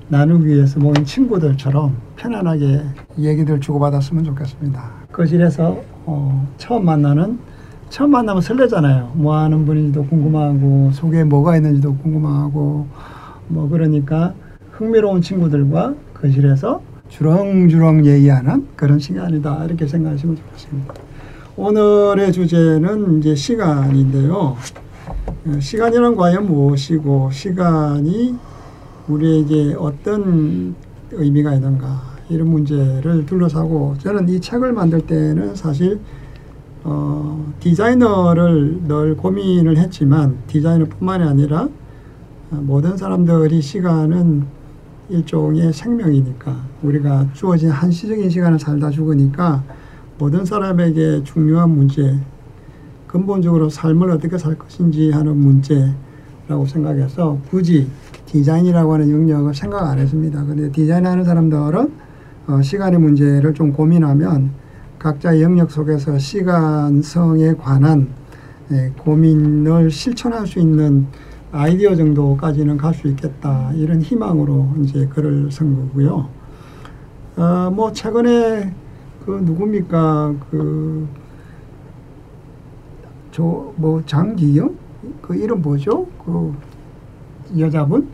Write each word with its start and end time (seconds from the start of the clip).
나누기 0.08 0.46
위해서 0.48 0.80
모인 0.80 1.04
친구들처럼 1.04 1.96
편안하게 2.16 2.82
얘기들 3.18 3.60
주고받았으면 3.60 4.24
좋겠습니다. 4.24 4.90
거실에서 5.12 5.80
어, 6.06 6.48
처음 6.58 6.84
만나는 6.84 7.38
처음 7.88 8.10
만나면 8.10 8.42
설레잖아요. 8.42 9.12
뭐 9.14 9.36
하는 9.36 9.64
분인지도 9.64 10.06
궁금하고 10.06 10.90
속에 10.92 11.22
뭐가 11.22 11.56
있는지도 11.56 11.94
궁금하고 11.96 12.86
뭐 13.48 13.68
그러니까 13.68 14.34
흥미로운 14.72 15.22
친구들과 15.22 15.94
거실에서 16.14 16.82
주렁주렁 17.10 18.06
얘기하는 18.06 18.66
그런 18.76 18.98
시간이다 18.98 19.64
이렇게 19.66 19.86
생각하시면 19.86 20.36
좋겠습니다. 20.36 20.94
오늘의 21.56 22.32
주제는 22.32 23.18
이제 23.18 23.34
시간인데요. 23.34 24.56
어, 25.46 25.60
시간이란 25.60 26.16
과연 26.16 26.46
무엇이고 26.46 27.30
시간이 27.32 28.36
우리에게 29.08 29.74
어떤 29.78 30.74
의미가 31.10 31.54
있는가 31.54 32.10
이런 32.30 32.48
문제를 32.48 33.26
둘러싸고 33.26 33.96
저는 33.98 34.28
이 34.28 34.40
책을 34.40 34.72
만들 34.72 35.00
때는 35.00 35.56
사실 35.56 35.98
어, 36.84 37.52
디자이너를 37.60 38.84
늘 38.86 39.16
고민을 39.16 39.76
했지만 39.76 40.38
디자이너뿐만이 40.46 41.24
아니라 41.24 41.68
어, 42.50 42.56
모든 42.62 42.96
사람들이 42.96 43.60
시간은 43.60 44.59
일종의 45.10 45.72
생명이니까 45.72 46.56
우리가 46.82 47.28
주어진 47.32 47.70
한시적인 47.70 48.30
시간을 48.30 48.58
살다 48.58 48.90
죽으니까 48.90 49.62
모든 50.18 50.44
사람에게 50.44 51.24
중요한 51.24 51.70
문제 51.70 52.18
근본적으로 53.06 53.68
삶을 53.68 54.10
어떻게 54.10 54.38
살 54.38 54.56
것인지 54.56 55.10
하는 55.10 55.36
문제라고 55.36 56.64
생각해서 56.66 57.38
굳이 57.50 57.88
디자인이라고 58.26 58.94
하는 58.94 59.10
영역을 59.10 59.52
생각 59.52 59.82
안 59.82 59.98
했습니다. 59.98 60.44
근데 60.44 60.70
디자인하는 60.70 61.24
사람들은 61.24 61.92
어, 62.46 62.62
시간의 62.62 63.00
문제를 63.00 63.52
좀 63.54 63.72
고민하면 63.72 64.50
각자의 65.00 65.42
영역 65.42 65.70
속에서 65.70 66.18
시간성에 66.18 67.54
관한 67.54 68.08
예, 68.70 68.92
고민을 68.98 69.90
실천할 69.90 70.46
수 70.46 70.60
있는 70.60 71.06
아이디어 71.52 71.94
정도까지는 71.96 72.76
갈 72.76 72.94
수 72.94 73.08
있겠다. 73.08 73.70
이런 73.74 74.00
희망으로 74.02 74.68
이제 74.82 75.06
글을 75.06 75.50
쓴 75.50 75.74
거고요. 75.74 76.28
어, 77.36 77.70
뭐 77.72 77.92
최근에 77.92 78.72
그 79.24 79.40
누굽니까? 79.44 80.34
그 80.50 81.08
저 83.32 83.72
뭐 83.76 84.02
장기영? 84.04 84.74
그 85.22 85.34
이름 85.36 85.62
뭐죠? 85.62 86.06
그 86.24 86.52
여자분? 87.58 88.08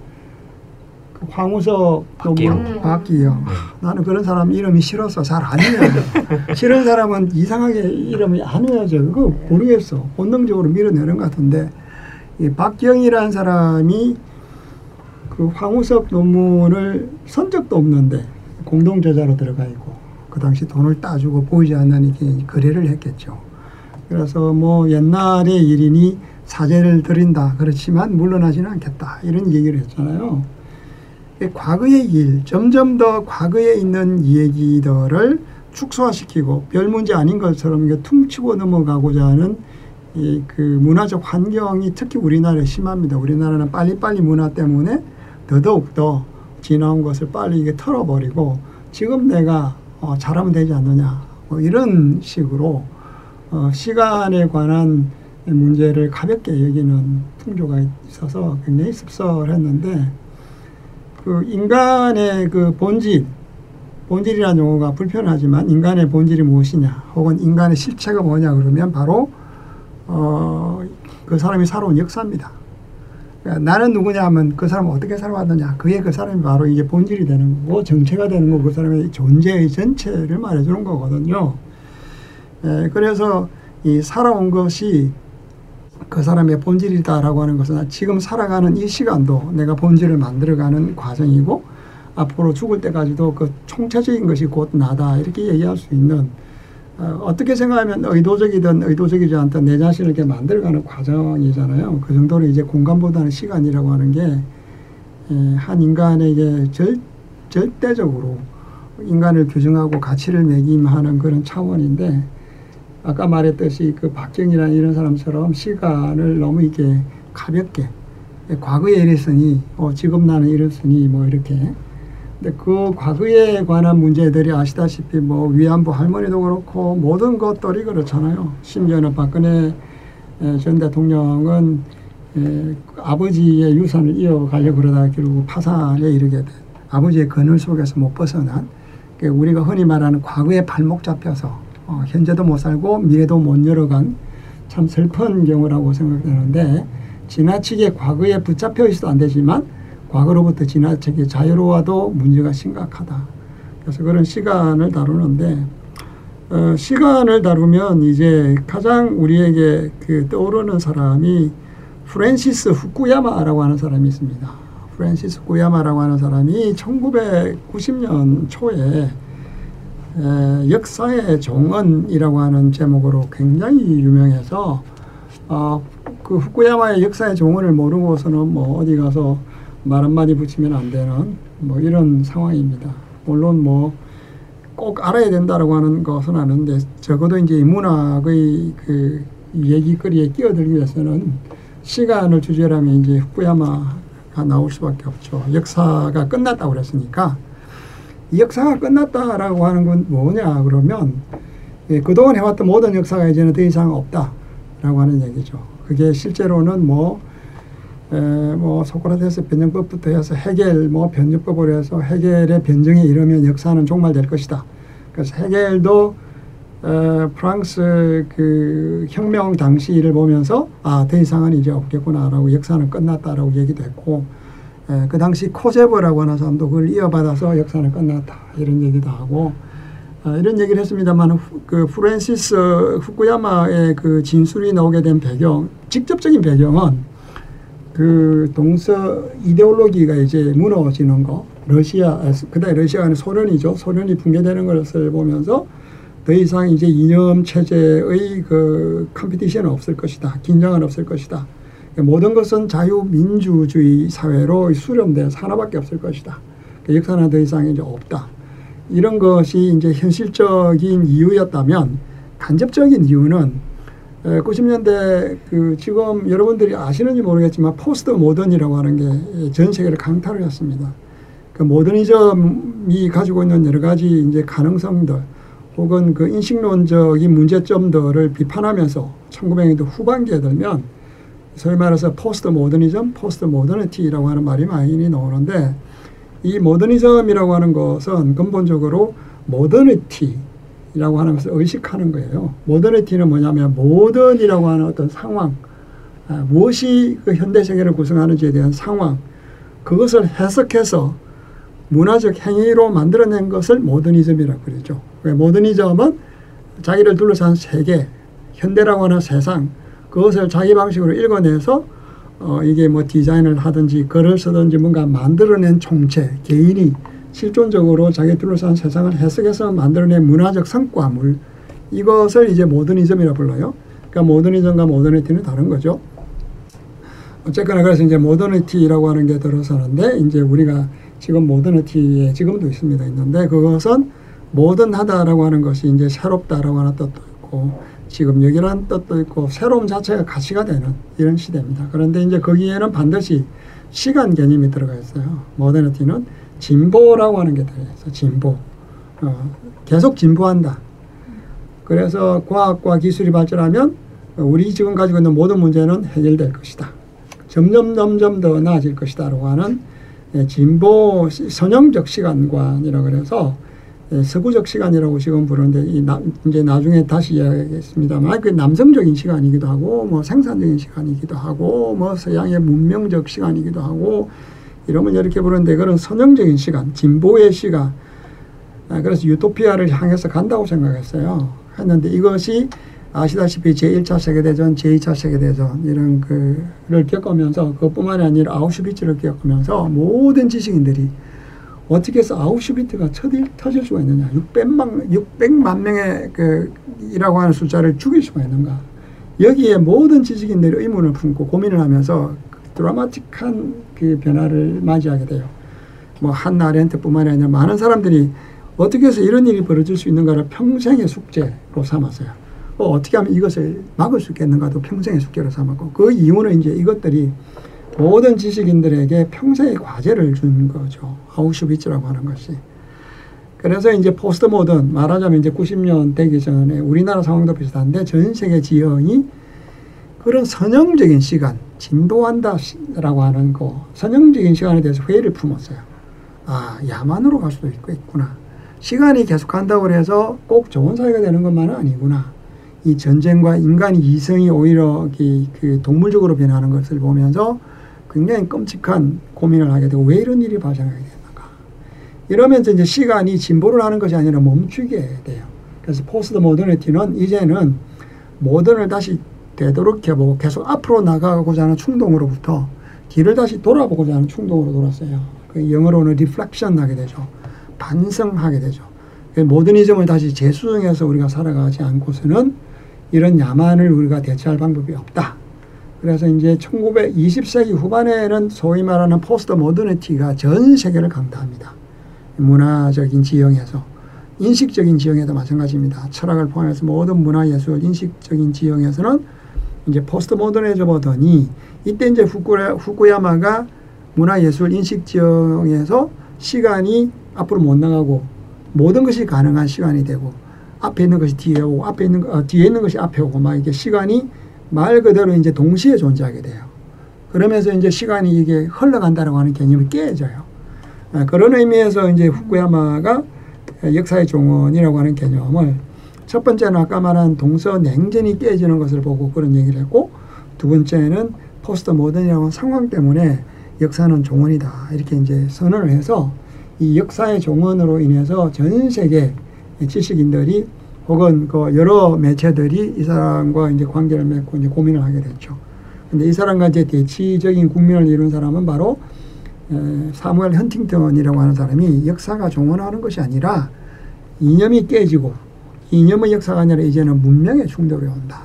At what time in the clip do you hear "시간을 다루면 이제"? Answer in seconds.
156.76-158.54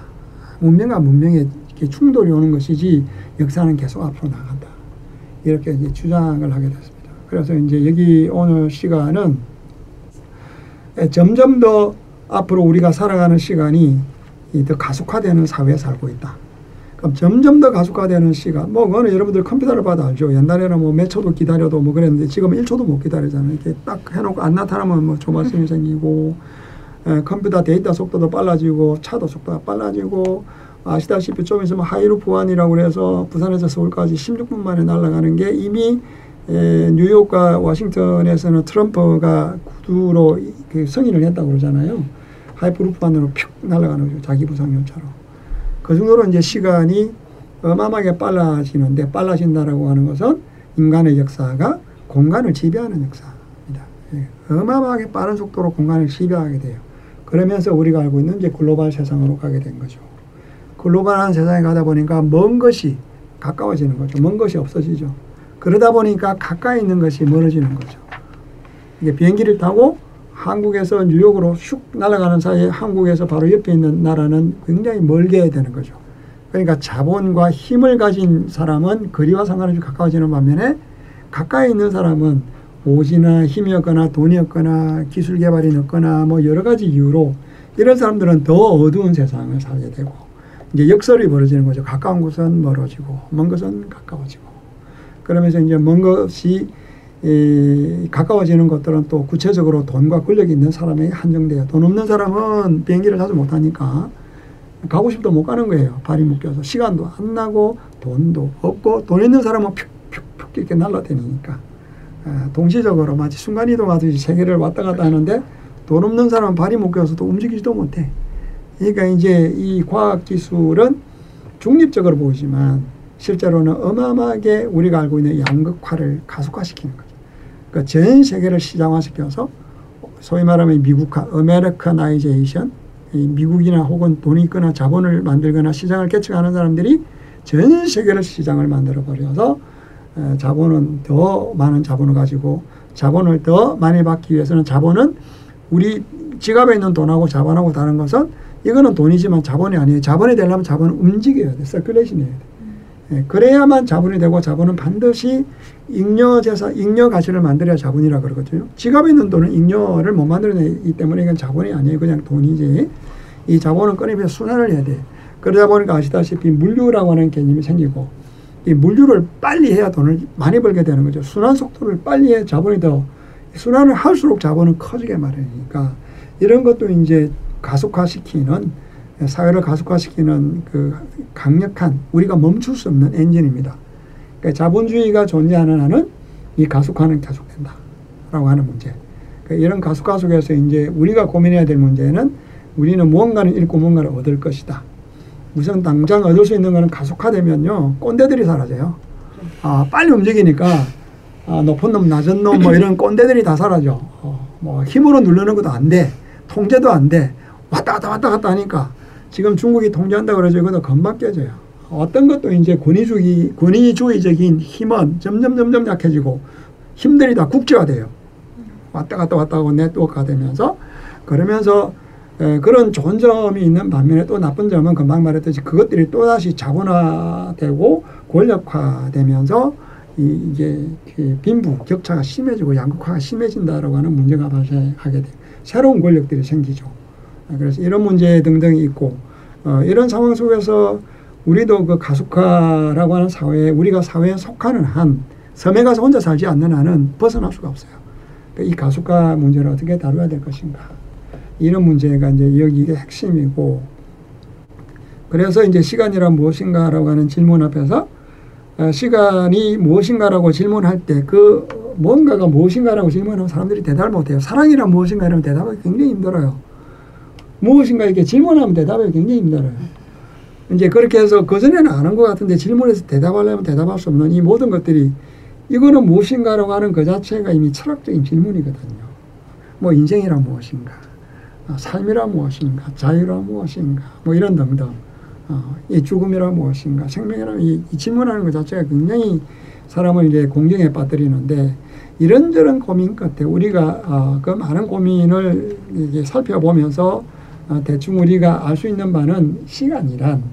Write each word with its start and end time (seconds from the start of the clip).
문명과 0.60 1.00
문명의 1.00 1.48
충돌이 1.90 2.32
오는 2.32 2.52
것이지 2.52 3.04
역사는 3.40 3.76
계속 3.78 4.04
앞으로 4.04 4.30
나간다. 4.30 4.68
이렇게 5.44 5.72
이제 5.74 5.92
주장을 5.92 6.54
하게 6.54 6.70
됐습니다. 6.70 7.12
그래서 7.28 7.56
이제 7.56 7.86
여기 7.88 8.30
오늘 8.32 8.70
시간은 8.70 9.38
점점 11.10 11.60
더 11.60 11.96
앞으로 12.30 12.62
우리가 12.64 12.92
살아가는 12.92 13.38
시간이 13.38 14.00
더 14.68 14.78
가속화되는 14.78 15.46
사회에 15.48 15.78
살고 15.78 16.10
있다. 16.10 16.36
그럼 16.98 17.16
점점 17.16 17.60
더 17.60 17.72
가속화되는 17.72 18.34
시간. 18.34 18.72
뭐 18.72 18.86
그거는 18.86 19.12
여러분들 19.12 19.44
컴퓨터를 19.44 19.84
봐도 19.84 20.04
알죠. 20.04 20.32
옛날에는 20.32 20.80
뭐 20.80 20.92
몇 20.94 21.10
초도 21.10 21.34
기다려도 21.34 21.80
뭐 21.80 21.94
그랬는데 21.96 22.28
지금 22.28 22.52
1초도 22.52 22.86
못 22.86 23.00
기다리잖아요. 23.00 23.54
이렇게 23.54 23.74
딱 23.84 24.00
해놓고 24.16 24.40
안 24.40 24.54
나타나면 24.54 25.04
뭐 25.04 25.18
조바심이 25.18 25.66
생기고 25.66 26.36
에, 26.38 26.61
컴퓨터 27.26 27.64
데이터 27.64 27.94
속도도 27.94 28.30
빨라지고 28.30 28.98
차도 29.02 29.28
속도가 29.28 29.62
빨라지고 29.62 30.44
아시다시피 30.84 31.44
좀 31.44 31.64
있으면 31.64 31.84
Hyperloop 31.84 32.30
One이라고 32.30 32.72
그래서 32.72 33.28
부산에서 33.30 33.68
서울까지 33.68 34.16
16분 34.16 34.58
만에 34.58 34.84
날아가는 34.84 35.36
게 35.36 35.52
이미 35.52 36.00
에, 36.50 36.92
뉴욕과 36.92 37.60
워싱턴에서는 37.60 38.66
트럼프가 38.66 39.58
구두로 39.86 40.40
그 40.72 40.86
승인을 40.86 41.24
했다고 41.24 41.48
그러잖아요. 41.50 42.04
Hyperloop 42.56 42.98
One으로 43.00 43.30
픽 43.34 43.50
날아가는 43.62 44.08
거죠. 44.08 44.22
자기 44.22 44.46
부상용처럼. 44.46 45.10
그 45.82 45.96
정도로 45.96 46.26
이제 46.26 46.42
시간이 46.42 47.12
어마어마하게 47.62 48.18
빨라지는데 48.18 49.12
빨라진다라고 49.12 49.90
하는 49.90 50.06
것은 50.08 50.42
인간의 50.78 51.20
역사가 51.20 51.80
공간을 52.08 52.54
지배하는 52.54 53.04
역사입니다. 53.04 53.86
예, 54.16 54.28
어마어마하게 54.50 55.12
빠른 55.12 55.36
속도로 55.36 55.72
공간을 55.72 56.08
지배하게 56.08 56.60
돼요. 56.60 56.91
그러면서 57.32 57.74
우리가 57.74 58.02
알고 58.02 58.20
있는 58.20 58.38
이제 58.38 58.50
글로벌 58.50 58.92
세상으로 58.92 59.38
가게 59.38 59.60
된 59.60 59.80
거죠. 59.80 60.00
글로벌한 60.78 61.32
세상에 61.32 61.62
가다 61.62 61.84
보니까 61.84 62.22
먼 62.22 62.60
것이 62.60 62.98
가까워지는 63.40 63.98
거죠. 63.98 64.22
먼 64.22 64.38
것이 64.38 64.58
없어지죠. 64.58 65.14
그러다 65.60 65.92
보니까 65.92 66.36
가까이 66.38 66.82
있는 66.82 67.00
것이 67.00 67.24
멀어지는 67.24 67.74
거죠. 67.76 68.00
이게 69.02 69.16
비행기를 69.16 69.58
타고 69.58 69.98
한국에서 70.34 71.04
뉴욕으로 71.04 71.54
슉 71.54 71.80
날아가는 71.94 72.40
사이에 72.40 72.68
한국에서 72.68 73.28
바로 73.28 73.52
옆에 73.52 73.72
있는 73.72 74.04
나라는 74.04 74.56
굉장히 74.66 75.00
멀게 75.00 75.50
되는 75.50 75.72
거죠. 75.72 75.96
그러니까 76.52 76.80
자본과 76.80 77.52
힘을 77.52 77.98
가진 77.98 78.48
사람은 78.50 79.12
거리와 79.12 79.46
상관없이 79.46 79.80
가까워지는 79.80 80.30
반면에 80.30 80.78
가까이 81.30 81.72
있는 81.72 81.92
사람은 81.92 82.42
오지나 82.86 83.46
힘이었거나 83.46 84.10
돈이었거나 84.10 85.06
기술 85.10 85.38
개발이 85.38 85.76
없거나 85.78 86.26
뭐 86.26 86.44
여러 86.44 86.64
가지 86.64 86.86
이유로 86.86 87.36
이런 87.78 87.96
사람들은 87.96 88.44
더 88.44 88.56
어두운 88.56 89.14
세상을 89.14 89.60
살게 89.62 89.92
되고 89.92 90.12
이제 90.74 90.90
역설이 90.90 91.28
벌어지는 91.28 91.66
거죠. 91.66 91.84
가까운 91.84 92.22
곳은 92.22 92.62
멀어지고 92.62 93.20
먼 93.30 93.50
것은 93.50 93.90
가까워지고 93.90 94.44
그러면서 95.24 95.60
이제 95.60 95.78
먼 95.78 96.02
것이 96.02 96.68
이 97.24 98.08
가까워지는 98.10 98.68
것들은 98.68 99.06
또 99.08 99.26
구체적으로 99.28 99.86
돈과 99.86 100.24
권력이 100.24 100.54
있는 100.54 100.72
사람에게 100.72 101.14
한정돼요. 101.14 101.68
돈 101.68 101.84
없는 101.84 102.08
사람은 102.08 102.84
비행기를 102.84 103.18
자주 103.18 103.34
못 103.34 103.48
타니까 103.48 104.10
가고 104.90 105.12
싶도 105.12 105.30
못 105.30 105.44
가는 105.44 105.68
거예요. 105.68 106.00
발이 106.04 106.24
묶여서 106.24 106.64
시간도 106.64 107.08
안 107.18 107.36
나고 107.36 107.78
돈도 108.00 108.52
없고 108.62 109.06
돈 109.06 109.24
있는 109.24 109.44
사람은 109.44 109.76
푹푹푹 109.76 110.58
이렇게 110.58 110.74
날라다니니까 110.74 111.54
아, 111.54 111.71
동시적으로 112.54 113.16
마치 113.16 113.38
순간이동하듯이 113.38 114.18
세계를 114.18 114.58
왔다 114.58 114.84
갔다 114.84 115.06
하는데 115.06 115.42
돈 115.86 116.04
없는 116.04 116.30
사람은 116.30 116.56
발이 116.56 116.78
묶여서 116.78 117.16
또 117.16 117.26
움직이지도 117.26 117.74
못해. 117.74 118.10
그러니까 118.78 119.06
이제 119.06 119.54
이 119.56 119.84
과학 119.84 120.26
기술은 120.26 120.98
중립적으로 121.60 122.18
보이지만 122.18 122.84
실제로는 123.18 123.84
어마어마하게 123.84 124.64
우리가 124.64 125.02
알고 125.02 125.20
있는 125.20 125.40
양극화를 125.48 126.22
가속화시키는 126.26 126.98
거죠. 126.98 127.10
그러니까 127.70 127.90
전 127.90 128.24
세계를 128.24 128.60
시장화시켜서 128.60 129.50
소위 130.20 130.44
말하면 130.44 130.82
미국화, 130.82 131.28
Americanization, 131.32 132.72
미국이나 133.14 133.82
혹은 133.84 134.22
돈이 134.22 134.44
있거나 134.44 134.74
자본을 134.74 135.22
만들거나 135.22 135.72
시장을 135.72 136.08
개척하는 136.10 136.54
사람들이 136.54 137.04
전 137.44 137.88
세계를 137.88 138.24
시장을 138.24 138.68
만들어 138.68 139.04
버려서 139.04 139.60
자본은 140.38 141.04
더 141.04 141.54
많은 141.56 141.84
자본을 141.84 142.14
가지고 142.14 142.64
자본을 142.94 143.44
더 143.44 143.76
많이 143.76 144.04
받기 144.04 144.34
위해서는 144.34 144.66
자본은 144.66 145.16
우리 145.70 146.04
지갑에 146.40 146.74
있는 146.74 146.94
돈하고 146.94 147.28
자본하고 147.28 147.72
다른 147.72 147.98
것은 147.98 148.30
이거는 148.66 148.94
돈이지만 148.94 149.42
자본이 149.42 149.78
아니에요. 149.78 150.02
자본이 150.02 150.36
되려면 150.36 150.64
자본은 150.64 150.96
움직여야 150.96 151.56
돼. 151.56 151.64
circulation이 151.64 152.20
해야 152.20 152.28
돼. 152.28 152.52
예, 153.14 153.24
그래야만 153.28 153.86
자본이 153.86 154.20
되고 154.20 154.40
자본은 154.40 154.76
반드시 154.76 155.46
잉여 155.90 156.42
재산, 156.42 156.76
잉여 156.76 157.10
가치를 157.10 157.42
만들어야 157.42 157.76
자본이라 157.76 158.22
그러거든요. 158.22 158.68
지갑에 158.76 159.10
있는 159.10 159.30
돈은 159.30 159.52
잉여를 159.52 160.14
못 160.14 160.26
만들어내기 160.26 160.94
때문에 160.94 161.24
이건 161.24 161.36
자본이 161.36 161.74
아니에요. 161.74 162.00
그냥 162.00 162.24
돈이지. 162.24 162.90
이 163.48 163.60
자본은 163.60 163.98
끊임없이 163.98 164.36
순환을 164.38 164.72
해야 164.72 164.84
돼. 164.84 164.98
그러다 165.42 165.68
보니까 165.68 165.96
아시다시피 165.96 166.52
물류라고 166.52 167.12
하는 167.12 167.32
개념이 167.32 167.62
생기고 167.62 168.21
이 168.66 168.74
물류를 168.74 169.26
빨리 169.40 169.74
해야 169.74 169.90
돈을 169.90 170.20
많이 170.36 170.60
벌게 170.60 170.84
되는 170.84 171.04
거죠. 171.04 171.22
순환 171.24 171.56
속도를 171.56 172.02
빨리 172.04 172.34
해 172.34 172.46
자본이 172.46 172.80
더 172.80 173.04
순환을 173.56 173.94
할수록 173.94 174.40
자본은 174.40 174.78
커지게 174.78 175.18
마련이니까 175.18 175.94
이런 176.40 176.64
것도 176.64 176.90
이제 176.90 177.32
가속화시키는 177.62 178.72
사회를 179.26 179.62
가속화시키는 179.62 180.64
그 180.72 180.96
강력한 181.34 182.00
우리가 182.12 182.36
멈출 182.36 182.76
수 182.76 182.90
없는 182.90 183.14
엔진입니다. 183.14 183.76
그러니까 184.40 184.58
자본주의가 184.58 185.26
존재하는 185.26 185.80
한은 185.82 186.10
이 186.58 186.66
가속화는 186.66 187.22
계속된다라고 187.22 188.50
하는 188.50 188.66
문제. 188.66 188.94
그러니까 189.44 189.66
이런 189.66 189.82
가속화 189.82 190.18
속에서 190.18 190.54
이제 190.54 190.88
우리가 190.88 191.28
고민해야 191.28 191.66
될 191.66 191.78
문제는 191.78 192.34
우리는 192.78 193.08
무언가는 193.10 193.54
잃고 193.54 193.78
뭔가를 193.78 194.10
얻을 194.12 194.40
것이다. 194.40 194.84
우선 195.56 195.84
당장 195.84 196.24
얻을 196.24 196.46
수 196.46 196.54
있는 196.56 196.72
거는 196.74 196.90
가속화되면요 196.90 197.96
꼰대들이 198.00 198.46
사라져요. 198.46 198.96
아 199.62 199.86
빨리 199.92 200.12
움직이니까 200.12 200.66
아, 201.48 201.62
높은 201.64 201.92
놈 201.92 202.08
낮은 202.08 202.44
놈 202.44 202.62
뭐 202.62 202.74
이런 202.76 202.96
꼰대들이 202.96 203.44
다 203.44 203.56
사라져. 203.56 204.00
어, 204.22 204.48
뭐 204.60 204.84
힘으로 204.84 205.20
누르는 205.22 205.56
것도 205.56 205.70
안 205.70 205.90
돼. 205.90 206.12
통제도 206.48 206.92
안 206.92 207.10
돼. 207.10 207.34
왔다 207.70 207.94
갔다 207.94 208.10
왔다 208.10 208.30
갔다 208.30 208.50
하니까 208.52 208.92
지금 209.32 209.56
중국이 209.56 209.92
통제한다 209.92 210.36
그러죠. 210.36 210.60
이것도 210.60 210.82
금방 210.82 211.18
깨져요. 211.18 211.50
어떤 211.90 212.28
것도 212.28 212.52
이제 212.54 212.78
권위주의 212.78 213.54
권위주의적인 213.58 214.60
힘은 214.60 215.20
점점 215.20 215.58
점점 215.58 215.88
약해지고 215.88 216.40
힘들이 216.96 217.36
다 217.36 217.48
국제화돼요. 217.48 218.08
왔다 218.94 219.18
갔다 219.18 219.36
왔다 219.36 219.58
하고 219.58 219.72
네트워크가 219.72 220.24
되면서 220.26 220.78
그러면서 221.26 221.88
에, 221.90 222.01
그런 222.62 222.92
좋은 222.92 223.20
점이 223.20 223.62
있는 223.62 223.90
반면에 223.92 224.26
또 224.26 224.40
나쁜 224.40 224.68
점은 224.68 224.96
금방 224.96 225.22
말했듯이 225.22 225.62
그것들이 225.62 226.10
또다시 226.10 226.56
자본화되고 226.56 228.04
권력화되면서 228.32 229.74
이, 230.18 230.52
이게 230.52 230.80
그 231.16 231.38
빈부 231.44 231.78
격차가 231.86 232.24
심해지고 232.24 232.76
양극화가 232.76 233.20
심해진다라고 233.20 233.96
하는 233.96 234.16
문제가 234.16 234.50
발생하게 234.50 235.22
돼요. 235.22 235.34
새로운 235.64 236.02
권력들이 236.02 236.44
생기죠. 236.44 236.88
아, 237.48 237.58
그래서 237.60 237.82
이런 237.82 238.04
문제 238.04 238.42
등등이 238.42 238.84
있고 238.86 239.18
어, 239.64 239.82
이런 239.84 240.10
상황 240.10 240.34
속에서 240.34 241.00
우리도 241.46 241.86
그 241.86 241.98
가속화라고 242.00 243.16
하는 243.16 243.30
사회에 243.30 243.70
우리가 243.70 244.02
사회에 244.02 244.36
속하는 244.38 244.84
한 244.84 245.24
섬에 245.54 245.84
가서 245.84 246.02
혼자 246.02 246.20
살지 246.20 246.48
않는 246.48 246.74
한은 246.74 247.14
벗어날 247.20 247.52
수가 247.52 247.70
없어요. 247.70 247.92
그러니까 248.54 248.74
이 248.74 248.76
가속화 248.76 249.36
문제를 249.36 249.70
어떻게 249.70 249.98
다뤄야 249.98 250.28
될 250.28 250.42
것인가 250.42 250.80
이런 251.62 251.84
문제가 251.84 252.30
이제 252.30 252.60
여기가 252.60 252.96
핵심이고 252.96 253.82
그래서 255.30 255.64
이제 255.64 255.82
시간이란 255.82 256.36
무엇인가라고 256.36 257.10
하는 257.10 257.28
질문 257.28 257.64
앞에서 257.64 258.08
어, 258.78 258.92
시간이 258.92 259.78
무엇인가라고 259.78 260.52
질문할 260.52 261.02
때 261.06 261.24
그 261.26 261.68
뭔가가 261.96 262.48
무엇인가라고 262.48 263.10
질문하면 263.10 263.48
사람들이 263.48 263.84
대답을 263.84 264.12
못해요. 264.12 264.40
사랑이란 264.40 264.90
무엇인가 264.90 265.28
이러면 265.28 265.42
대답하기 265.42 265.82
굉장히 265.84 266.12
힘들어요. 266.12 266.58
무엇인가 267.60 268.06
이렇게 268.06 268.24
질문하면 268.24 268.74
대답하기 268.74 269.12
굉장히 269.12 269.40
힘들어요. 269.42 269.72
이제 270.72 270.90
그렇게 270.90 271.20
해서 271.20 271.46
그전에는 271.46 271.92
아는 271.92 272.16
것 272.16 272.24
같은데 272.24 272.56
질문해서 272.56 273.06
대답하려면 273.06 273.64
대답할 273.64 274.00
수 274.00 274.10
없는 274.10 274.32
이 274.32 274.42
모든 274.42 274.70
것들이 274.70 275.12
이거는 275.70 276.06
무엇인가라고 276.06 276.74
하는 276.74 276.92
그 276.92 277.06
자체가 277.06 277.52
이미 277.52 277.72
철학적인 277.72 278.24
질문이거든요. 278.24 279.02
뭐 279.80 279.94
인생이란 279.94 280.44
무엇인가, 280.44 280.94
어, 280.94 281.11
삶이란 281.78 282.32
무엇인가, 282.32 282.92
자유란 282.96 283.46
무엇인가, 283.46 284.04
뭐 284.24 284.34
이런 284.36 284.56
등등. 284.56 284.90
어, 285.50 285.76
이 285.90 286.02
죽음이란 286.02 286.56
무엇인가, 286.56 287.08
생명이란 287.08 287.60
이, 287.62 287.82
이 287.92 287.98
질문하는 287.98 288.44
것 288.46 288.52
자체가 288.52 288.84
굉장히 288.84 289.42
사람을 289.88 290.28
이제 290.28 290.48
공경에 290.48 290.92
빠뜨리는데 290.94 291.76
이런저런 292.20 292.80
고민 292.80 293.16
끝에 293.16 293.44
우리가 293.44 294.02
어, 294.06 294.40
그 294.42 294.52
많은 294.52 294.88
고민을 294.88 295.78
이게 295.94 296.24
살펴보면서 296.24 297.24
어, 297.68 297.82
대충 297.84 298.20
우리가 298.20 298.68
알 298.68 298.78
수 298.78 298.88
있는 298.88 299.12
바는 299.12 299.64
시간이란 299.66 300.44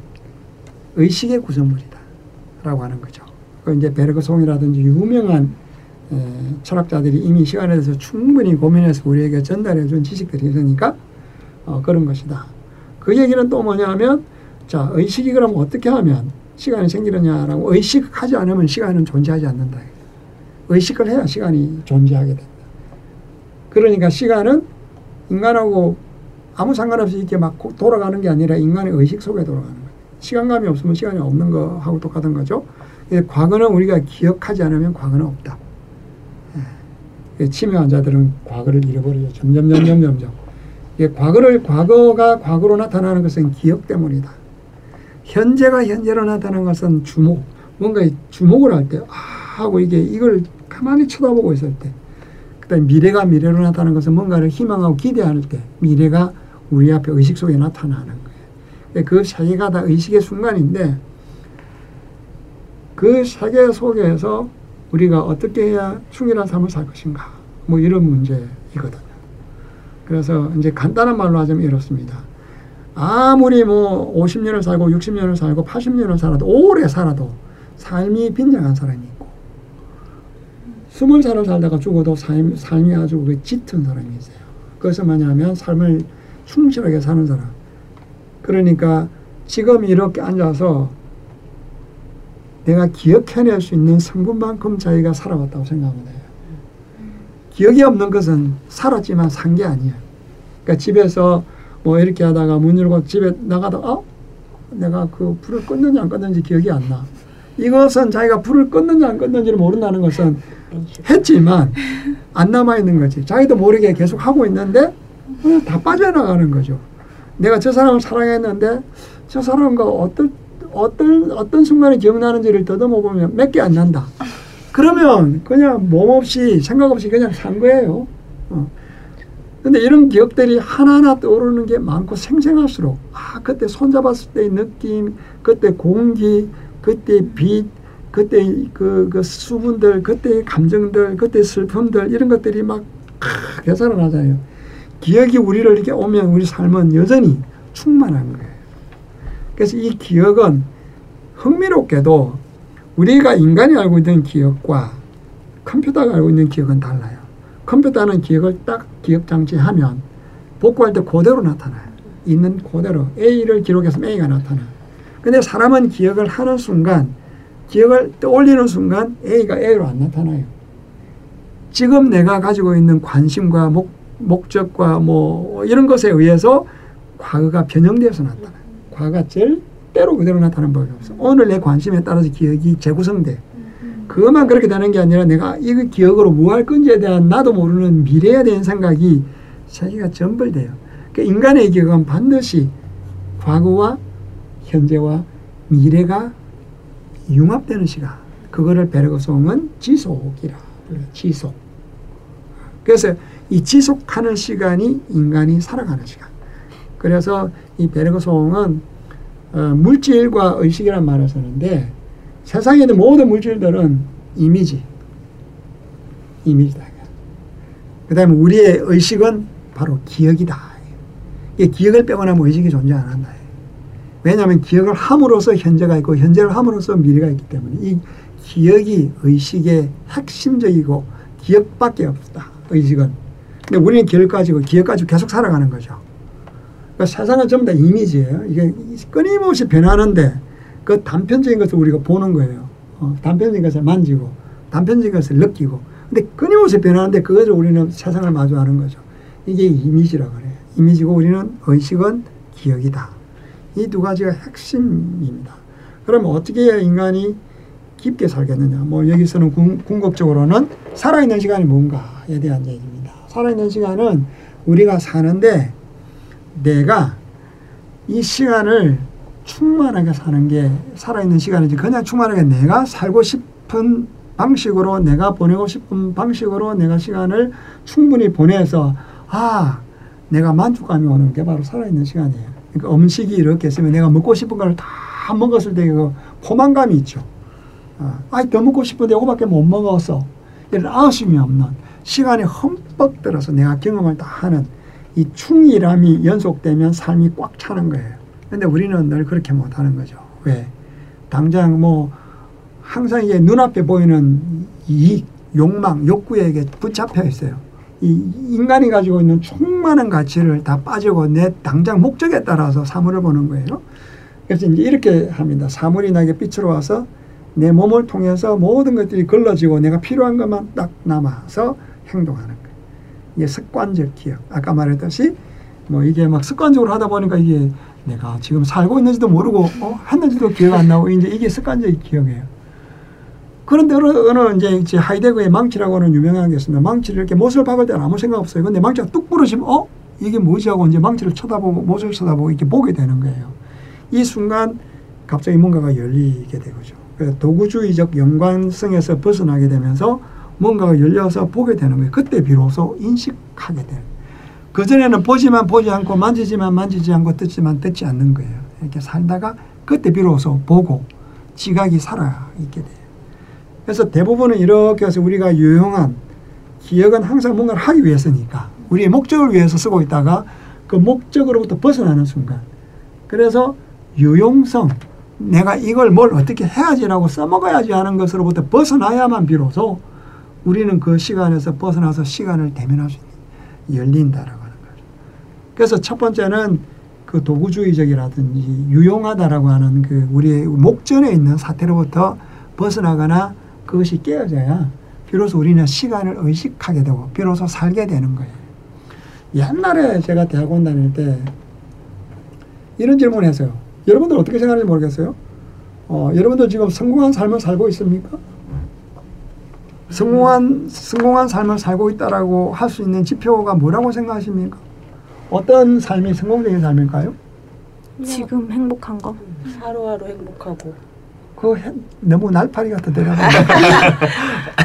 의식의 0.96 1.40
구성물이다라고 1.42 2.82
하는 2.82 3.00
거죠. 3.00 3.22
그 3.64 3.74
이제 3.74 3.92
베르그송이라든지 3.92 4.80
유명한 4.80 5.54
에, 6.10 6.16
철학자들이 6.62 7.18
이미 7.18 7.44
시간에 7.44 7.74
대해서 7.74 7.96
충분히 7.98 8.56
고민해서 8.56 9.02
우리에게 9.08 9.42
전달해 9.42 9.86
준 9.86 10.02
지식들이 10.02 10.48
있으니까 10.48 10.96
어, 11.68 11.82
그런 11.82 12.04
것이다. 12.06 12.46
그 12.98 13.16
얘기는 13.16 13.48
또 13.48 13.62
뭐냐면 13.62 14.24
자 14.66 14.90
의식이 14.92 15.32
그럼 15.32 15.52
어떻게 15.56 15.88
하면 15.88 16.30
시간이 16.56 16.88
생기느냐라고 16.88 17.74
의식하지 17.74 18.36
않으면 18.36 18.66
시간은 18.66 19.04
존재하지 19.04 19.46
않는다. 19.46 19.78
의식을 20.68 21.08
해야 21.08 21.24
시간이 21.26 21.82
존재하게 21.84 22.28
된다. 22.34 22.44
그러니까 23.70 24.10
시간은 24.10 24.62
인간하고 25.30 25.96
아무 26.56 26.74
상관없이 26.74 27.18
이렇게 27.18 27.36
막 27.36 27.56
돌아가는 27.76 28.20
게 28.20 28.28
아니라 28.28 28.56
인간의 28.56 28.92
의식 28.94 29.22
속에 29.22 29.44
돌아가는 29.44 29.74
거예요. 29.74 29.88
시간감이 30.20 30.66
없으면 30.68 30.94
시간이 30.94 31.18
없는 31.18 31.50
거하고 31.50 32.00
똑같은 32.00 32.34
거죠. 32.34 32.64
과거는 33.28 33.66
우리가 33.68 34.00
기억하지 34.00 34.62
않으면 34.64 34.92
과거는 34.92 35.24
없다. 35.24 35.56
예. 37.40 37.48
치매 37.48 37.76
환자들은 37.76 38.32
과거를 38.44 38.84
잃어버리죠. 38.84 39.32
점점, 39.32 39.68
점점, 39.70 40.02
점점. 40.02 40.37
과거를, 41.06 41.62
과거가 41.62 42.40
과거로 42.40 42.76
나타나는 42.76 43.22
것은 43.22 43.52
기억 43.52 43.86
때문이다. 43.86 44.30
현재가 45.24 45.84
현재로 45.84 46.24
나타나는 46.24 46.64
것은 46.64 47.04
주목. 47.04 47.42
뭔가 47.78 48.00
주목을 48.30 48.74
할 48.74 48.88
때, 48.88 48.98
아, 49.08 49.62
하고 49.62 49.78
이게 49.78 50.00
이걸 50.00 50.42
가만히 50.68 51.06
쳐다보고 51.06 51.52
있을 51.52 51.74
때. 51.78 51.92
그 52.58 52.68
다음에 52.68 52.82
미래가 52.82 53.24
미래로 53.24 53.60
나타나는 53.60 53.94
것은 53.94 54.12
뭔가를 54.14 54.48
희망하고 54.48 54.96
기대할 54.96 55.40
때, 55.42 55.62
미래가 55.78 56.32
우리 56.70 56.92
앞에 56.92 57.12
의식 57.12 57.38
속에 57.38 57.56
나타나는 57.56 58.06
거예요. 58.06 59.04
그 59.04 59.22
세계가 59.22 59.70
다 59.70 59.80
의식의 59.82 60.20
순간인데, 60.20 60.98
그 62.94 63.24
세계 63.24 63.70
속에서 63.70 64.48
우리가 64.90 65.20
어떻게 65.20 65.70
해야 65.70 66.00
충실한 66.10 66.46
삶을 66.46 66.68
살 66.68 66.86
것인가. 66.86 67.32
뭐 67.66 67.78
이런 67.78 68.02
문제이거든요. 68.04 69.07
그래서 70.08 70.50
이제 70.56 70.70
간단한 70.70 71.18
말로 71.18 71.38
하자면 71.38 71.62
이렇습니다. 71.62 72.18
아무리 72.94 73.62
뭐 73.62 74.12
50년을 74.16 74.62
살고 74.62 74.88
60년을 74.88 75.36
살고 75.36 75.64
80년을 75.64 76.16
살아도 76.16 76.46
오래 76.46 76.88
살아도 76.88 77.30
삶이 77.76 78.32
빈정한 78.32 78.74
사람이 78.74 79.04
있고 79.04 79.28
스물 80.88 81.22
살을 81.22 81.44
살다가 81.44 81.78
죽어도 81.78 82.16
삶, 82.16 82.56
삶이 82.56 82.94
아주 82.96 83.20
그 83.20 83.40
짙은 83.42 83.84
사람이 83.84 84.16
있어요. 84.16 84.36
그것은 84.78 85.06
뭐냐면 85.06 85.54
삶을 85.54 86.00
충실하게 86.46 87.00
사는 87.00 87.26
사람. 87.26 87.50
그러니까 88.42 89.08
지금 89.46 89.84
이렇게 89.84 90.22
앉아서 90.22 90.88
내가 92.64 92.86
기억해낼 92.86 93.60
수 93.60 93.74
있는 93.74 93.98
성분만큼 93.98 94.78
자기가 94.78 95.12
살아왔다고 95.12 95.64
돼요. 96.04 96.17
기억이 97.58 97.82
없는 97.82 98.10
것은 98.10 98.52
살았지만 98.68 99.28
산 99.30 99.56
게 99.56 99.64
아니에요. 99.64 99.92
그러니까 100.62 100.80
집에서 100.80 101.42
뭐 101.82 101.98
이렇게 101.98 102.22
하다가 102.22 102.58
문 102.58 102.78
열고 102.78 103.04
집에 103.04 103.32
나가다 103.40 103.78
어? 103.78 104.04
내가 104.70 105.08
그 105.10 105.36
불을 105.42 105.62
껐는지 105.66 105.98
안 105.98 106.08
껐는지 106.08 106.44
기억이 106.44 106.70
안 106.70 106.88
나. 106.88 107.04
이것은 107.56 108.12
자기가 108.12 108.42
불을 108.42 108.70
껐는지 108.70 109.02
안 109.04 109.18
껐는지를 109.18 109.56
모른다는 109.56 110.00
것은 110.02 110.36
했지만 111.10 111.72
안 112.32 112.50
남아 112.52 112.78
있는 112.78 113.00
거지. 113.00 113.24
자기도 113.26 113.56
모르게 113.56 113.92
계속 113.92 114.24
하고 114.24 114.46
있는데 114.46 114.94
다 115.66 115.80
빠져나가는 115.80 116.48
거죠. 116.52 116.78
내가 117.38 117.58
저 117.58 117.72
사람을 117.72 118.00
사랑했는데 118.00 118.80
저 119.26 119.42
사람과 119.42 119.84
어떤 119.84 120.30
어떤 120.72 121.32
어떤 121.32 121.64
순간에 121.64 121.96
기억나는지를 121.96 122.64
더듬어 122.64 123.00
보면 123.00 123.34
몇 123.34 123.50
개 123.50 123.60
안 123.60 123.72
난다. 123.72 124.04
그러면 124.72 125.42
그냥 125.44 125.88
몸 125.88 126.10
없이 126.10 126.60
생각 126.60 126.90
없이 126.90 127.08
그냥 127.08 127.32
산 127.32 127.58
거예요. 127.58 128.06
어. 128.50 128.70
근데 129.62 129.80
이런 129.80 130.08
기억들이 130.08 130.58
하나하나 130.58 131.18
떠오르는 131.18 131.66
게 131.66 131.78
많고 131.78 132.16
생생할수록 132.16 132.98
아 133.12 133.40
그때 133.42 133.66
손잡았을 133.66 134.32
때의 134.32 134.50
느낌, 134.50 135.16
그때 135.42 135.72
공기, 135.72 136.48
그때 136.80 137.20
빛, 137.34 137.66
그때 138.10 138.38
그, 138.72 139.08
그 139.10 139.22
수분들, 139.22 140.02
그때의 140.02 140.44
감정들, 140.44 141.16
그때 141.16 141.42
슬픔들 141.42 142.12
이런 142.12 142.28
것들이 142.28 142.62
막 142.62 142.84
크게 143.18 143.74
살아나잖아요. 143.74 144.38
기억이 145.00 145.38
우리를 145.38 145.70
이렇게 145.70 145.90
오면 145.90 146.26
우리 146.26 146.44
삶은 146.44 146.94
여전히 146.94 147.40
충만한 147.72 148.32
거예요. 148.32 148.48
그래서 149.54 149.76
이 149.76 149.90
기억은 149.98 150.64
흥미롭게도 151.34 152.34
우리가 152.98 153.34
인간이 153.34 153.76
알고 153.76 153.98
있는 153.98 154.24
기억과 154.24 154.90
컴퓨터가 155.64 156.16
알고 156.16 156.30
있는 156.30 156.48
기억은 156.48 156.80
달라요. 156.80 157.16
컴퓨터는 157.64 158.20
기억을 158.20 158.58
딱 158.64 158.86
기억 159.02 159.26
장치하면 159.26 160.02
복구할 160.58 160.92
때 160.92 161.00
그대로 161.00 161.40
나타나요. 161.40 161.88
있는 162.26 162.58
그대로 162.58 163.06
A를 163.16 163.62
기록해서 163.62 164.04
A가 164.04 164.26
나타나. 164.26 164.62
근데 165.22 165.40
사람은 165.40 165.90
기억을 165.90 166.26
하는 166.26 166.58
순간 166.58 167.14
기억을 167.68 168.12
떠올리는 168.18 168.66
순간 168.66 169.16
A가 169.24 169.60
A로 169.60 169.86
안 169.86 170.00
나타나요. 170.00 170.44
지금 171.70 172.10
내가 172.10 172.40
가지고 172.40 172.74
있는 172.74 173.00
관심과 173.00 173.70
목, 173.70 173.90
목적과 174.18 174.98
뭐 174.98 175.64
이런 175.64 175.86
것에 175.86 176.10
의해서 176.10 176.64
과거가 177.18 177.66
변형되어서 177.66 178.24
나타나요. 178.24 178.58
과거가 178.90 179.28
절대로 179.98 180.16
그대로 180.16 180.38
나타나는 180.38 180.72
법이 180.72 180.92
없어. 180.96 181.14
오늘 181.18 181.48
내 181.48 181.58
관심에 181.58 182.02
따라서 182.04 182.30
기억이 182.30 182.76
재구성돼. 182.78 183.38
그것만 184.06 184.46
그렇게 184.46 184.68
되는 184.68 184.92
게 184.92 185.00
아니라 185.00 185.24
내가 185.24 185.56
이 185.58 185.74
기억으로 185.90 186.30
뭐 186.30 186.54
할 186.54 186.64
건지에 186.64 186.98
대한 187.00 187.28
나도 187.28 187.52
모르는 187.52 188.04
미래에 188.04 188.44
대한 188.44 188.62
생각이 188.62 189.24
세계가 189.66 190.12
전벌돼요. 190.12 190.70
그 191.12 191.22
인간의 191.22 191.70
기억은 191.72 192.06
반드시 192.06 192.68
과거와 193.40 193.98
현재와 194.64 195.24
미래가 195.66 196.32
융합되는 197.30 197.84
시간. 197.86 198.12
그거를 198.50 198.88
베르그송은 198.90 199.70
지속이라 199.80 200.56
불러요. 200.86 201.04
지속. 201.12 201.54
그래서 202.84 203.14
이 203.50 203.62
지속하는 203.62 204.36
시간이 204.36 205.02
인간이 205.10 205.60
살아가는 205.60 206.06
시간. 206.06 206.28
그래서 206.96 207.50
이 207.76 207.88
베르그송은 207.88 208.97
어, 209.52 209.74
물질과 209.74 210.56
의식이란 210.58 211.04
말을 211.04 211.28
쓰는데 211.28 211.90
세상에 212.44 212.80
있는 212.80 212.96
모든 212.96 213.28
물질들은 213.28 214.00
이미지, 214.36 214.82
이미지다. 216.44 216.88
그 218.08 218.14
다음에 218.14 218.32
우리의 218.32 218.80
의식은 218.82 219.46
바로 219.74 219.98
기억이다. 220.06 220.58
이 221.58 221.68
기억을 221.68 222.06
빼고나면 222.06 222.44
의식이 222.46 222.70
존재 222.70 222.94
안 222.94 223.06
한다. 223.06 223.30
왜냐하면 224.22 224.60
기억을 224.60 224.94
함으로써 224.94 225.54
현재가 225.54 225.98
있고 225.98 226.16
현재를 226.16 226.54
함으로써 226.54 226.96
미래가 226.96 227.28
있기 227.28 227.44
때문에 227.48 227.76
이 227.80 227.98
기억이 228.42 229.12
의식의 229.22 229.90
핵심적이고 230.10 231.04
기억밖에 231.42 232.06
없다. 232.06 232.50
의식은. 232.70 233.12
근데 233.66 233.84
우리는 233.84 234.06
기억 234.06 234.28
가지고 234.28 234.60
기억 234.60 234.86
가지고 234.86 235.08
계속 235.08 235.28
살아가는 235.28 235.68
거죠. 235.68 236.00
그러니까 236.98 237.06
세상은 237.06 237.46
전부 237.46 237.64
다 237.64 237.72
이미지예요. 237.72 238.42
이게 238.48 238.74
끊임없이 239.10 239.68
변하는데 239.68 240.34
그 240.84 241.00
단편적인 241.04 241.60
것을 241.60 241.78
우리가 241.78 241.98
보는 241.98 242.32
거예요. 242.32 242.68
어, 242.98 243.14
단편적인 243.22 243.62
것을 243.62 243.82
만지고 243.82 244.30
단편적인 244.70 245.12
것을 245.12 245.36
느끼고 245.36 245.80
근데 246.10 246.26
끊임없이 246.34 246.80
변하는데 246.80 247.22
그것을 247.22 247.52
우리는 247.52 247.88
세상을 247.88 248.28
마주하는 248.30 248.78
거죠. 248.78 248.98
이게 249.46 249.64
이미지라고 249.66 250.32
그래요. 250.32 250.50
이미지고 250.76 251.14
우리는 251.14 251.52
의식은 251.66 252.24
기억이다. 252.56 253.10
이 253.76 253.86
두 253.86 254.00
가지가 254.00 254.32
핵심입니다. 254.32 255.54
그러면 256.04 256.32
어떻게 256.32 256.62
해야 256.62 256.76
인간이 256.78 257.36
깊게 257.96 258.26
살겠느냐? 258.26 258.78
뭐 258.78 259.08
여기서는 259.08 259.52
궁, 259.52 259.78
궁극적으로는 259.78 260.68
살아있는 260.94 261.38
시간이 261.38 261.64
뭔가에 261.64 262.40
대한 262.40 262.66
얘기입니다. 262.66 263.12
살아있는 263.28 263.70
시간은 263.70 264.24
우리가 264.66 264.98
사는데 264.98 265.72
내가 266.62 267.14
이 268.06 268.22
시간을 268.22 268.98
충만하게 269.44 270.12
사는 270.12 270.48
게 270.48 270.70
살아있는 270.94 271.38
시간이지 271.38 271.76
그냥 271.76 272.04
충만하게 272.04 272.42
내가 272.42 272.84
살고 272.84 273.22
싶은 273.22 274.08
방식으로 274.36 275.00
내가 275.00 275.32
보내고 275.32 275.66
싶은 275.66 276.14
방식으로 276.14 276.74
내가 276.74 276.98
시간을 276.98 277.52
충분히 277.84 278.32
보내서 278.32 278.94
아 279.28 279.80
내가 280.28 280.52
만족감이 280.52 281.06
오는 281.06 281.32
게 281.32 281.44
바로 281.44 281.62
살아있는 281.62 282.04
시간이에요. 282.04 282.46
그러니까 282.72 282.94
음식이 282.94 283.34
이렇게 283.34 283.68
있으면 283.68 283.92
내가 283.92 284.08
먹고 284.10 284.34
싶은 284.34 284.56
걸 284.58 284.76
다 284.76 285.34
먹었을 285.34 285.74
때 285.74 285.86
그 285.88 286.12
포만감이 286.42 286.94
있죠. 286.96 287.22
아, 288.30 288.42
더 288.50 288.62
먹고 288.62 288.82
싶은데 288.84 289.14
이거밖에 289.14 289.44
못 289.44 289.62
먹었어. 289.62 290.24
이런 290.70 290.86
아쉬움이 290.86 291.36
없는 291.36 291.66
시간이 292.02 292.44
흠뻑 292.44 293.20
들어서 293.22 293.52
내가 293.52 293.78
경험을 293.78 294.16
다 294.16 294.24
하는 294.26 294.66
이 295.18 295.26
충일함이 295.34 296.24
연속되면 296.24 296.92
삶이 296.92 297.32
꽉 297.36 297.58
차는 297.58 297.88
거예요. 297.88 298.14
근데 298.48 298.66
우리는 298.66 299.08
늘 299.08 299.24
그렇게 299.24 299.52
못하는 299.52 299.96
거죠. 299.96 300.16
왜? 300.44 300.64
당장 301.28 301.80
뭐 301.80 302.12
항상 302.80 303.24
이게 303.24 303.40
눈앞에 303.40 303.84
보이는 303.84 304.40
이익, 304.86 305.26
욕망, 305.56 306.06
욕구에게 306.06 306.66
붙잡혀 306.78 307.24
있어요. 307.24 307.56
이 308.00 308.12
인간이 308.50 308.90
가지고 308.90 309.20
있는 309.20 309.40
충만한 309.40 310.08
가치를 310.08 310.62
다 310.62 310.80
빠지고 310.82 311.26
내 311.26 311.52
당장 311.64 312.00
목적에 312.00 312.44
따라서 312.44 312.84
사물을 312.84 313.20
보는 313.20 313.48
거예요. 313.48 313.82
그래서 314.46 314.66
이제 314.66 314.82
이렇게 314.82 315.28
합니다. 315.30 315.68
사물이 315.68 316.12
나에게 316.12 316.38
빛으로 316.38 316.68
와서 316.68 317.08
내 317.54 317.72
몸을 317.72 318.06
통해서 318.06 318.56
모든 318.56 318.94
것들이 318.94 319.26
걸러지고 319.26 319.80
내가 319.80 320.00
필요한 320.00 320.36
것만 320.36 320.74
딱 320.76 320.90
남아서 321.02 321.76
행동하는. 322.06 322.57
이게 323.38 323.46
습관적 323.46 324.16
기억. 324.16 324.40
아까 324.50 324.74
말했듯이 324.74 325.36
뭐 325.86 326.02
이게 326.02 326.26
막 326.26 326.44
습관적으로 326.44 326.92
하다 326.92 327.06
보니까 327.06 327.36
이게 327.36 327.70
내가 328.04 328.36
지금 328.40 328.64
살고 328.64 328.98
있는지도 328.98 329.28
모르고 329.28 329.60
어? 329.80 330.00
했는지도 330.10 330.48
기억 330.48 330.74
안 330.74 330.88
나고 330.88 331.08
이제 331.08 331.28
이게 331.28 331.48
습관적 331.48 332.02
기억이에요. 332.02 332.42
그런데 333.64 333.94
어느, 333.94 334.08
어느 334.08 334.56
이제, 334.80 334.96
하이데거의 334.96 335.50
망치라고 335.50 335.96
하는 335.96 336.14
유명한 336.14 336.50
게 336.50 336.56
있습니다. 336.56 336.80
망치를 336.80 337.18
이렇게 337.20 337.34
못을 337.34 337.64
박을 337.64 337.86
때는 337.86 338.00
아무 338.00 338.18
생각 338.18 338.38
없어요. 338.38 338.64
근데 338.64 338.80
망치가 338.80 339.06
뚝 339.06 339.30
부러지면 339.30 339.68
어? 339.68 339.86
이게 340.20 340.38
뭐지 340.38 340.68
하고 340.70 340.86
이제 340.86 340.98
망치를 340.98 341.32
쳐다보고 341.34 341.82
못을 341.82 342.10
쳐다보고 342.10 342.50
이렇게 342.50 342.68
보게 342.68 342.92
되는 342.92 343.20
거예요. 343.20 343.52
이 344.10 344.24
순간 344.24 344.80
갑자기 345.28 345.58
뭔가가 345.58 345.94
열리게 345.96 346.58
되죠. 346.58 346.96
도구주의적 347.38 348.16
연관성에서 348.16 349.20
벗어나게 349.20 349.68
되면서 349.68 350.20
뭔가가 350.58 350.98
열려서 350.98 351.46
보게 351.46 351.76
되는 351.76 351.96
거예요. 351.96 352.10
그때 352.10 352.42
비로소 352.42 352.96
인식하게 353.00 353.86
되는. 353.86 354.02
그전에는 354.72 355.22
보지만 355.22 355.66
보지 355.66 355.90
않고 355.90 356.16
만지지만 356.16 356.74
만지지 356.74 357.12
않고 357.12 357.36
듣지만 357.36 357.80
듣지 357.80 358.04
않는 358.04 358.34
거예요. 358.34 358.60
이렇게 358.80 359.00
살다가 359.00 359.54
그때 359.84 360.12
비로소 360.12 360.60
보고 360.66 361.04
지각이 361.54 361.98
살아있게 361.98 362.82
돼요. 362.82 362.98
그래서 363.84 364.10
대부분은 364.10 364.58
이렇게 364.58 365.06
해서 365.06 365.20
우리가 365.20 365.56
유용한 365.56 366.14
기억은 366.80 367.22
항상 367.22 367.56
뭔가를 367.56 367.80
하기 367.80 368.04
위해서니까 368.04 368.68
우리의 368.90 369.08
목적을 369.08 369.52
위해서 369.52 369.76
쓰고 369.76 370.02
있다가 370.02 370.44
그 370.86 370.96
목적으로부터 370.96 371.78
벗어나는 371.78 372.24
순간 372.24 372.60
그래서 373.26 373.74
유용성 374.16 374.90
내가 375.38 375.76
이걸 375.76 376.10
뭘 376.10 376.34
어떻게 376.34 376.64
해야지라고 376.64 377.28
써먹어야지 377.28 377.92
하는 377.92 378.16
것으로부터 378.16 378.64
벗어나야만 378.66 379.46
비로소 379.46 380.00
우리는 380.64 381.00
그 381.00 381.18
시간에서 381.18 381.76
벗어나서 381.76 382.24
시간을 382.24 382.74
대면할 382.74 383.10
수 383.10 383.18
있는 383.18 384.02
열린다라고 384.02 384.60
하는 384.60 384.76
거죠. 384.76 385.04
그래서 385.74 386.00
첫 386.00 386.18
번째는 386.18 386.80
그 387.24 387.44
도구주의적이라든지 387.44 388.86
유용하다라고 388.88 389.68
하는 389.68 390.02
그 390.02 390.28
우리의 390.32 390.66
목전에 390.66 391.30
있는 391.30 391.56
사태로부터 391.56 392.38
벗어나거나 392.76 393.54
그것이 393.84 394.22
깨어져야 394.22 394.90
비로소 395.28 395.58
우리는 395.58 395.84
시간을 395.84 396.36
의식하게 396.38 397.04
되고 397.04 397.28
비로소 397.34 397.66
살게 397.66 398.06
되는 398.06 398.34
거예요. 398.34 398.50
옛날에 399.54 400.20
제가 400.20 400.46
대학원 400.46 400.84
다닐 400.84 401.12
때 401.12 401.38
이런 402.96 403.18
질문 403.18 403.44
을 403.44 403.48
했어요. 403.48 403.72
여러분들 404.06 404.38
어떻게 404.38 404.58
생각하는지 404.58 404.86
모르겠어요. 404.86 405.34
어, 406.08 406.30
여러분들 406.34 406.68
지금 406.68 406.88
성공한 406.88 407.32
삶을 407.32 407.60
살고 407.60 407.88
있습니까? 407.90 408.38
성공한 410.10 410.88
성공한 410.88 411.48
삶을 411.48 411.78
살고 411.78 412.10
있다라고 412.10 412.72
할 412.72 412.88
수 412.88 413.02
있는 413.02 413.22
지표가 413.24 413.74
뭐라고 413.74 414.10
생각하십니까? 414.10 414.78
어떤 415.50 416.00
삶이 416.00 416.34
성공적인 416.34 416.80
삶일까요? 416.80 417.34
지금 418.24 418.70
행복한 418.70 419.16
거? 419.18 419.34
하루하루 419.80 420.26
행복하고 420.26 420.92
그 421.54 421.76
해- 421.76 421.92
너무 422.20 422.50
날파리 422.50 422.90
같은 422.90 423.12
대답. 423.12 423.36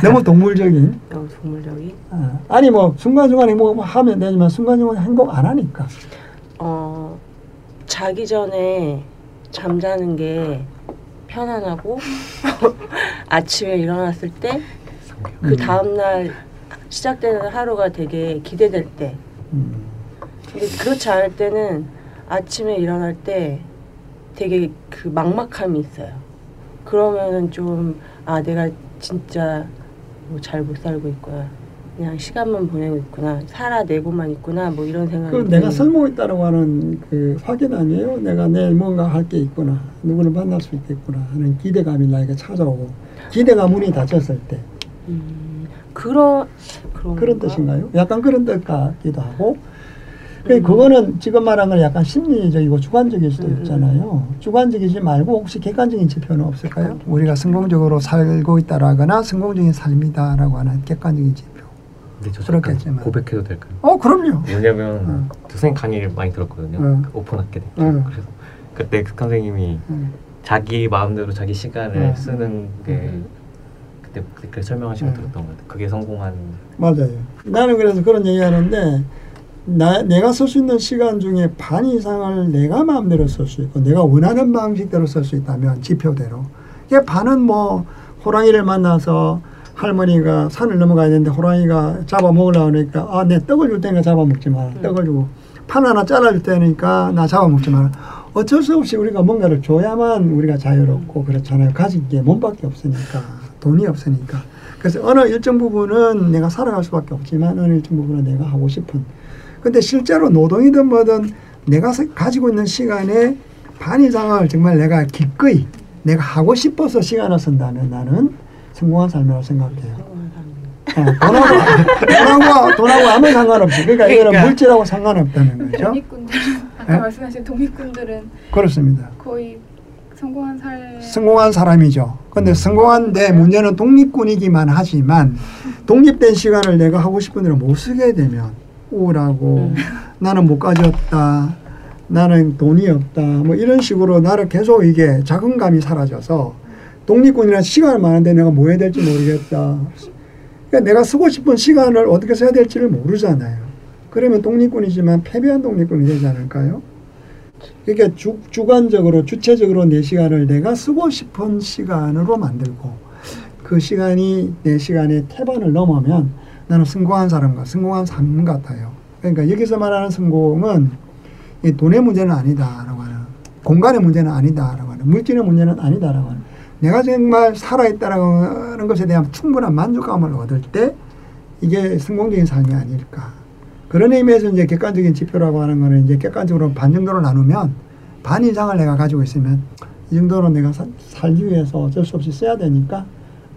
너무 0.04 0.24
동물적인. 0.24 1.00
너무 1.10 1.28
동물적인 1.30 1.94
어, 2.12 2.40
아니 2.50 2.70
뭐 2.70 2.94
순간순간 2.98 3.50
행복하면 3.50 4.20
되지만 4.20 4.50
순간순간 4.50 4.98
행복 4.98 5.36
안 5.36 5.46
하니까. 5.46 5.88
어 6.60 7.18
자기 7.86 8.26
전에 8.28 9.04
잠자는 9.52 10.16
게 10.16 10.64
편안하고 11.28 12.00
아침에 13.30 13.78
일어났을 13.78 14.30
때 14.40 14.62
그 15.42 15.50
음. 15.52 15.56
다음날 15.56 16.32
시작되는 16.90 17.48
하루가 17.48 17.90
되게 17.90 18.40
기대될 18.44 18.88
때 18.98 19.16
음. 19.54 19.84
근데 20.52 20.68
그렇지 20.80 21.10
않을 21.10 21.36
때는 21.36 21.86
아침에 22.30 22.76
일어날 22.76 23.16
때 23.16 23.60
되게 24.36 24.70
그 24.90 25.08
막막함이 25.08 25.80
있어요. 25.80 26.14
그러면은 26.86 27.50
좀 27.52 27.96
아 28.26 28.42
내가 28.42 28.70
진짜 29.00 29.66
뭐 30.30 30.40
잘 30.40 30.62
못 30.64 30.78
살고 30.78 31.08
있구나. 31.10 31.46
그냥 31.98 32.18
시간만 32.18 32.68
보내고 32.68 32.98
있구나. 32.98 33.40
살아내고만 33.46 34.32
있구나. 34.32 34.72
뭐 34.72 34.84
이런 34.86 35.06
생각이 35.08 35.36
그 35.38 35.48
내가 35.50 35.70
설모있다라고 35.70 36.44
하는 36.46 37.00
그 37.10 37.38
확인 37.44 37.74
아니에요? 37.74 38.18
내가 38.18 38.48
내일 38.48 38.72
뭔가 38.74 39.06
할 39.06 39.28
게 39.28 39.38
있구나. 39.40 39.80
누구를 40.02 40.32
만날 40.32 40.60
수 40.62 40.74
있겠구나 40.76 41.20
하는 41.34 41.58
기대감이 41.60 42.08
나에게 42.08 42.36
찾아오고 42.36 42.90
기대가 43.32 43.68
문이 43.68 43.92
닫혔을 43.92 44.40
때 44.48 44.60
음, 45.08 45.68
그런 45.94 46.48
그런? 47.16 47.40
뜻인가요? 47.40 47.90
약간 47.96 48.22
그런 48.22 48.46
뜻 48.46 48.64
같기도 48.64 49.22
하고 49.22 49.58
그 50.46 50.56
음. 50.56 50.64
그거는 50.64 51.20
지금 51.20 51.46
말한 51.46 51.70
건 51.70 51.80
약간 51.80 52.04
심리적이고 52.04 52.80
주관적일 52.80 53.32
수도 53.32 53.48
음, 53.48 53.60
있잖아요. 53.60 54.28
주관적이지 54.40 55.00
말고 55.00 55.40
혹시 55.40 55.60
객관적인 55.60 56.08
지표는 56.08 56.44
없을까요? 56.46 57.00
우리가 57.06 57.36
성공적으로 57.36 58.00
살고 58.00 58.60
있다라거나 58.60 59.24
성공적인 59.24 59.72
삶이다라고 59.72 60.58
하는 60.58 60.82
객관적인 60.84 61.34
지표. 61.36 61.64
근데 62.22 62.32
저 62.34 62.44
그렇겠지만. 62.46 62.98
고백해도 63.04 63.44
될까요? 63.44 63.74
어 63.82 63.98
그럼요. 63.98 64.44
왜냐면 64.48 65.30
어. 65.30 65.30
선생님 65.50 65.76
강의를 65.76 66.12
많이 66.16 66.32
들었거든요. 66.32 66.78
어. 66.78 67.02
그 67.04 67.18
오픈 67.20 67.40
아카데미. 67.40 67.66
어. 67.78 68.04
그래서 68.10 68.30
그때 68.74 69.04
그 69.04 69.14
선생님이 69.18 69.80
음. 69.90 70.14
자기 70.44 70.90
마음대로 70.90 71.32
자기 71.32 71.54
시간을 71.54 72.02
어. 72.12 72.16
쓰는 72.16 72.68
게 72.86 72.92
음. 73.14 73.26
그때 74.36 74.62
설명하신 74.62 75.08
거 75.08 75.12
음. 75.14 75.16
들었던 75.16 75.42
것 75.44 75.50
같아요. 75.52 75.68
그게 75.68 75.88
성공한 75.88 76.34
맞아요. 76.78 77.10
나는 77.46 77.78
그래서 77.78 78.04
그런 78.04 78.26
얘기하는데 78.26 79.04
나, 79.66 80.02
내가 80.02 80.32
쓸 80.34 80.48
수 80.48 80.58
있는 80.58 80.78
시간 80.78 81.20
중에 81.20 81.50
반 81.58 81.86
이상을 81.86 82.52
내가 82.52 82.84
마음대로 82.84 83.28
쓸 83.28 83.48
수 83.48 83.62
있고 83.62 83.80
내가 83.82 84.04
원하는 84.04 84.52
방식대로 84.52 85.06
쓸 85.06 85.24
수 85.24 85.36
있다면 85.38 85.82
지표대로 85.82 86.44
이게 86.88 87.02
반은 87.04 87.42
뭐 87.42 87.86
호랑이를 88.26 88.64
만나서 88.64 89.42
할머니가 89.76 90.50
산을 90.50 90.78
넘어가야 90.80 91.08
되는데 91.10 91.32
호랑이가 91.32 92.02
잡아먹으려고 92.06 92.68
하니까 92.68 93.08
아 93.10 93.24
내 93.24 93.40
떡을 93.40 93.70
줄 93.70 93.82
테니까 93.82 94.02
잡아먹지 94.02 94.50
마라 94.50 94.66
음. 94.68 94.82
떡을 94.82 95.06
주고 95.06 95.28
판 95.68 95.86
하나 95.86 96.06
잘라줄 96.06 96.44
테니까 96.44 97.12
나 97.16 97.26
잡아먹지 97.26 97.70
마라 97.70 97.90
어쩔 98.34 98.62
수 98.62 98.76
없이 98.78 98.98
우리가 98.98 99.22
뭔가를 99.22 99.62
줘야만 99.62 100.30
우리가 100.30 100.58
자유롭고 100.58 101.24
그렇잖아요 101.24 101.72
가진 101.74 102.08
게 102.10 102.22
몸밖에 102.22 102.68
없으니까 102.68 103.22
돈이 103.64 103.88
없으니까 103.88 104.44
그래서 104.80 105.00
어느 105.08 105.22
일정 105.30 105.58
부분은 105.58 106.32
내가 106.34 106.50
살아갈 106.50 106.84
수밖에 106.84 107.14
없지만 107.14 107.58
어느 107.58 107.74
일정 107.76 107.96
부분은 107.98 108.26
내가 108.26 108.44
하고 108.46 108.68
싶은 108.68 109.04
근데 109.62 109.80
실제로 109.80 110.30
노동이든 110.30 110.88
뭐든 110.88 111.32
내가 111.66 111.94
사- 111.94 112.06
가지고 112.14 112.50
있는 112.50 112.66
시간의 112.66 113.38
반 113.80 114.04
이상을 114.04 114.46
정말 114.50 114.78
내가 114.78 115.06
기꺼이 115.06 115.66
내가 116.04 116.22
하고 116.22 116.54
싶어서 116.54 117.00
시간을 117.00 117.40
쓴다면 117.40 117.90
나는 117.90 118.34
성공한 118.74 119.08
삶이라고 119.08 119.42
생각해요. 119.42 120.14
어, 120.96 121.06
돈하고, 121.26 121.48
돈하고, 122.08 122.76
돈하고 122.76 123.08
아무 123.08 123.32
상관없이. 123.32 123.82
그러니까, 123.84 124.08
이거는 124.08 124.32
그러니까. 124.32 124.46
물질하고 124.46 124.84
상관없다는 124.86 125.72
거죠. 125.72 125.84
독립군들 125.86 126.36
아까 126.78 126.94
예? 126.94 126.98
말씀하신 126.98 127.44
독립군들은 127.46 128.30
그렇습니다. 128.52 129.10
거의 129.18 129.60
성공한 130.24 130.58
살 130.58 131.02
성공한 131.02 131.52
사람이죠. 131.52 132.18
근데 132.30 132.52
음. 132.52 132.54
성공한데 132.54 133.34
문제는 133.34 133.76
독립군이기만 133.76 134.70
하지만 134.70 135.36
독립된 135.86 136.34
시간을 136.34 136.78
내가 136.78 137.00
하고 137.00 137.20
싶은 137.20 137.44
대로 137.44 137.58
못 137.58 137.76
쓰게 137.76 138.14
되면 138.14 138.52
우울하고 138.90 139.74
음. 139.74 139.76
나는 140.20 140.46
못 140.46 140.60
가졌다. 140.60 141.58
나는 142.08 142.56
돈이 142.58 142.90
없다. 142.90 143.22
뭐 143.22 143.56
이런 143.56 143.82
식으로 143.82 144.22
나를 144.22 144.48
계속 144.48 144.86
이게 144.86 145.22
자긍감이 145.26 145.82
사라져서 145.82 146.56
독립군이나 147.06 147.62
시간을 147.62 148.00
많은데 148.00 148.34
내가 148.34 148.50
뭐 148.50 148.70
해야 148.70 148.78
될지 148.78 149.02
모르겠다. 149.02 149.78
그러니까 150.70 150.90
내가 150.90 151.04
쓰고 151.04 151.28
싶은 151.28 151.58
시간을 151.58 152.08
어떻게 152.08 152.34
써야 152.34 152.52
될지를 152.52 152.88
모르잖아요. 152.88 153.58
그러면 154.10 154.42
독립군이지만 154.42 155.24
패배한 155.24 155.62
독립군이 155.62 156.08
되지 156.08 156.26
않을까요? 156.26 156.93
그러니까 157.86 158.16
주, 158.16 158.38
주관적으로 158.50 159.26
주체적으로 159.26 159.86
내 159.86 160.02
시간을 160.02 160.48
내가 160.48 160.76
쓰고 160.76 161.10
싶은 161.10 161.60
시간으로 161.60 162.38
만들고 162.38 162.92
그 163.64 163.80
시간이 163.80 164.54
내 164.64 164.78
시간의 164.78 165.26
태반을 165.30 165.74
넘으면 165.74 166.32
나는 166.68 166.86
성공한 166.86 167.30
사람과 167.30 167.66
성공한 167.66 168.06
삶 168.06 168.44
같아요. 168.46 168.92
그러니까 169.20 169.50
여기서 169.50 169.78
말하는 169.78 170.10
성공은 170.10 170.92
이 171.64 171.72
돈의 171.72 172.02
문제는 172.02 172.34
아니다라고 172.34 173.02
하는 173.02 173.16
공간의 173.64 174.02
문제는 174.02 174.32
아니다라고 174.32 174.92
하는 174.92 175.10
물질의 175.10 175.44
문제는 175.44 175.80
아니다라고 175.80 176.30
하는 176.30 176.42
내가 176.80 177.02
정말 177.02 177.56
살아있다라고 177.56 178.24
하는 178.24 178.88
것에 178.88 179.06
대한 179.06 179.32
충분한 179.32 179.74
만족감을 179.74 180.34
얻을 180.34 180.62
때 180.62 180.94
이게 181.62 181.98
성공적인 181.98 182.46
삶이 182.46 182.74
아닐까. 182.74 183.43
그런 183.94 184.12
의미에서 184.12 184.50
이제 184.50 184.66
객관적인 184.66 185.14
지표라고 185.14 185.62
하는 185.62 185.80
거는 185.80 186.06
이제 186.06 186.18
객관적으로 186.18 186.72
반 186.74 186.92
정도로 186.92 187.22
나누면 187.22 187.76
반 188.24 188.44
이상을 188.44 188.76
내가 188.76 188.96
가지고 188.96 189.22
있으면 189.22 189.62
이 190.10 190.16
정도는 190.16 190.52
내가 190.52 190.74
사- 190.74 190.88
살기 190.98 191.46
위해서 191.46 191.78
어쩔 191.78 192.04
수 192.04 192.16
없이 192.16 192.32
써야 192.32 192.58
되니까 192.58 193.06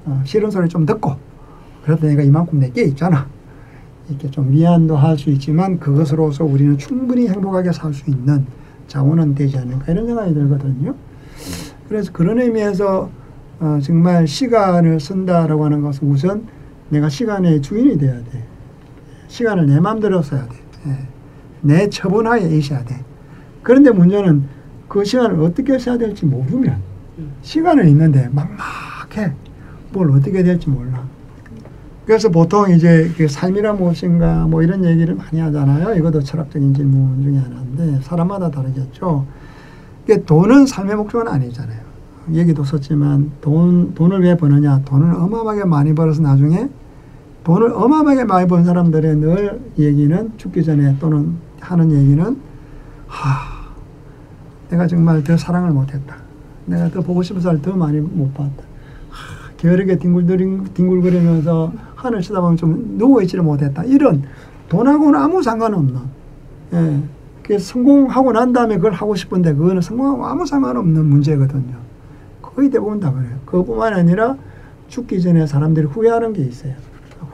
어, 0.05 0.20
싫은 0.27 0.51
소리 0.51 0.68
좀 0.68 0.85
듣고 0.85 1.16
그래도 1.83 2.07
내가 2.07 2.20
이만큼 2.20 2.59
내게 2.61 2.83
있잖아. 2.83 3.27
이렇게 4.11 4.31
좀 4.31 4.51
미안도 4.51 4.94
할 4.94 5.16
수 5.16 5.31
있지만 5.31 5.81
그것으로서 5.81 6.44
우리는 6.44 6.77
충분히 6.77 7.29
행복하게 7.29 7.72
살 7.72 7.94
수 7.94 8.11
있는 8.11 8.44
자원은 8.88 9.35
되지 9.35 9.57
않을까 9.57 9.90
이런 9.90 10.05
생각이 10.07 10.35
들거든요. 10.35 10.94
그래서 11.88 12.12
그런 12.12 12.38
의미에서 12.38 13.09
어, 13.61 13.79
정말 13.83 14.29
시간을 14.29 15.01
쓴다라고 15.01 15.64
하는 15.64 15.81
것은 15.81 16.07
우선 16.11 16.44
내가 16.90 17.09
시간의 17.09 17.62
주인이 17.62 17.96
돼야 17.96 18.12
돼. 18.16 18.44
시간을 19.28 19.66
내 19.66 19.80
마음대로 19.80 20.22
써야 20.22 20.46
돼. 20.46 20.56
예. 20.86 20.98
내 21.62 21.90
처분하에 21.90 22.48
있어야 22.56 22.84
돼. 22.84 23.02
그런데 23.62 23.90
문제는 23.90 24.44
그 24.88 25.04
시간을 25.04 25.40
어떻게 25.40 25.78
써야 25.78 25.98
될지 25.98 26.24
모르면 26.24 26.76
시간은 27.42 27.88
있는데 27.88 28.28
막막해. 28.32 29.32
뭘 29.92 30.10
어떻게 30.10 30.42
될지 30.42 30.68
몰라. 30.68 31.04
그래서 32.04 32.28
보통 32.28 32.70
이제 32.70 33.10
그 33.16 33.26
삶이라 33.26 33.72
무엇인가 33.72 34.46
뭐 34.46 34.62
이런 34.62 34.84
얘기를 34.84 35.14
많이 35.16 35.40
하잖아요. 35.40 35.96
이것도 35.96 36.22
철학적인 36.22 36.72
질문 36.72 37.22
중에 37.22 37.36
하나인데 37.36 38.00
사람마다 38.02 38.50
다르겠죠. 38.50 39.26
이게 40.04 40.22
돈은 40.22 40.66
삶의 40.66 40.94
목적은 40.94 41.26
아니잖아요. 41.26 41.80
얘기도 42.32 42.62
썼지만 42.62 43.32
돈 43.40 43.94
돈을 43.94 44.22
왜 44.22 44.36
버느냐? 44.36 44.82
돈을 44.84 45.14
어마어마하게 45.14 45.64
많이 45.64 45.94
벌어서 45.94 46.22
나중에 46.22 46.68
돈을 47.46 47.70
어마어마하게 47.72 48.24
많이 48.24 48.48
번 48.48 48.64
사람들의 48.64 49.16
늘 49.18 49.61
얘기는 49.78 50.32
죽기 50.37 50.64
전에 50.64 50.96
또는 50.98 51.37
하는 51.61 51.92
얘기는 51.92 52.37
하 53.06 53.56
내가 54.68 54.88
정말 54.88 55.22
더 55.22 55.37
사랑을 55.37 55.70
못했다. 55.70 56.16
내가 56.64 56.90
더 56.90 57.02
보고 57.02 57.22
싶은 57.22 57.40
사람을 57.40 57.62
더 57.62 57.76
많이 57.76 58.00
못 58.00 58.35
봤다. 58.35 58.64
하, 59.11 59.52
게으르게 59.59 59.96
뒹굴거리, 59.96 60.74
뒹굴거리면서 60.74 61.72
하늘 61.94 62.20
쳐다보면 62.20 62.56
좀 62.56 62.96
누워있지를 62.98 63.44
못했다. 63.44 63.85
이런 63.85 64.24
돈하고는 64.68 65.16
아무 65.16 65.40
상관없는 65.40 66.00
예. 66.72 67.02
그게 67.42 67.59
성공하고 67.61 68.32
난 68.32 68.52
다음에 68.52 68.74
그걸 68.74 68.90
하고 68.90 69.14
싶은데 69.14 69.54
그거는 69.54 69.82
성공하고 69.82 70.26
아무 70.26 70.44
상관없는 70.46 71.06
문제거든요. 71.06 71.76
거의 72.42 72.70
대부분 72.70 72.98
다 72.98 73.12
그래요. 73.12 73.38
그것뿐만 73.44 73.94
아니라 73.94 74.37
죽기 74.88 75.22
전에 75.22 75.46
사람들이 75.46 75.87
후회하는 75.87 76.32
게 76.32 76.42
있어요. 76.42 76.74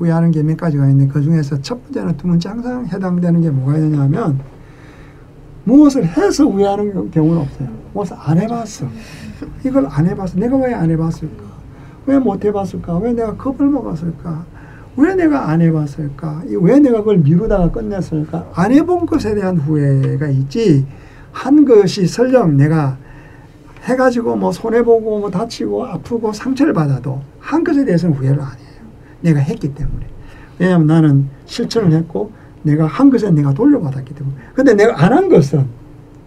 후회하는 0.02 0.30
게 0.32 0.42
몇 0.42 0.56
가지가 0.56 0.88
있는데 0.88 1.12
그 1.12 1.22
중에서 1.22 1.60
첫 1.62 1.82
번째는 1.84 2.16
두 2.16 2.26
번째 2.26 2.48
항상 2.48 2.86
해당되는 2.86 3.40
게 3.40 3.50
뭐가 3.50 3.76
있느냐면 3.78 4.40
무엇을 5.64 6.04
해서 6.04 6.44
후회하는 6.44 7.10
경우는 7.12 7.40
없어요. 7.42 7.68
무엇을 7.94 8.16
안 8.18 8.38
해봤어. 8.38 8.86
이걸 9.64 9.86
안 9.88 10.06
해봤어. 10.06 10.38
내가 10.38 10.56
왜 10.56 10.74
안 10.74 10.90
해봤을까? 10.90 11.44
왜 12.06 12.18
못 12.18 12.44
해봤을까? 12.44 12.98
왜 12.98 13.12
내가 13.12 13.36
겁을 13.36 13.66
먹었을까? 13.68 14.44
왜 14.96 15.14
내가 15.14 15.48
안 15.50 15.60
해봤을까? 15.60 16.42
이왜 16.48 16.80
내가 16.80 16.98
그걸 16.98 17.18
미루다가 17.18 17.70
끝냈을까? 17.70 18.50
안 18.54 18.72
해본 18.72 19.06
것에 19.06 19.34
대한 19.36 19.56
후회가 19.56 20.26
있지. 20.28 20.84
한 21.30 21.64
것이 21.64 22.06
설령 22.06 22.56
내가 22.56 22.98
해가지고 23.84 24.36
뭐 24.36 24.50
손해보고 24.52 25.20
뭐 25.20 25.30
다치고 25.30 25.86
아프고 25.86 26.32
상처를 26.32 26.72
받아도 26.72 27.20
한 27.38 27.62
것에 27.64 27.84
대해서는 27.84 28.16
후회를 28.16 28.40
안 28.40 28.48
해요. 28.48 28.71
내가 29.22 29.40
했기 29.40 29.74
때문에. 29.74 30.06
왜냐하면 30.58 30.86
나는 30.86 31.28
실천을 31.46 31.92
했고 31.92 32.32
내가 32.62 32.86
한 32.86 33.10
것에 33.10 33.30
내가 33.30 33.52
돌려받았기 33.54 34.14
때문에. 34.14 34.36
근데 34.54 34.74
내가 34.74 35.02
안 35.04 35.12
한 35.12 35.28
것은 35.28 35.64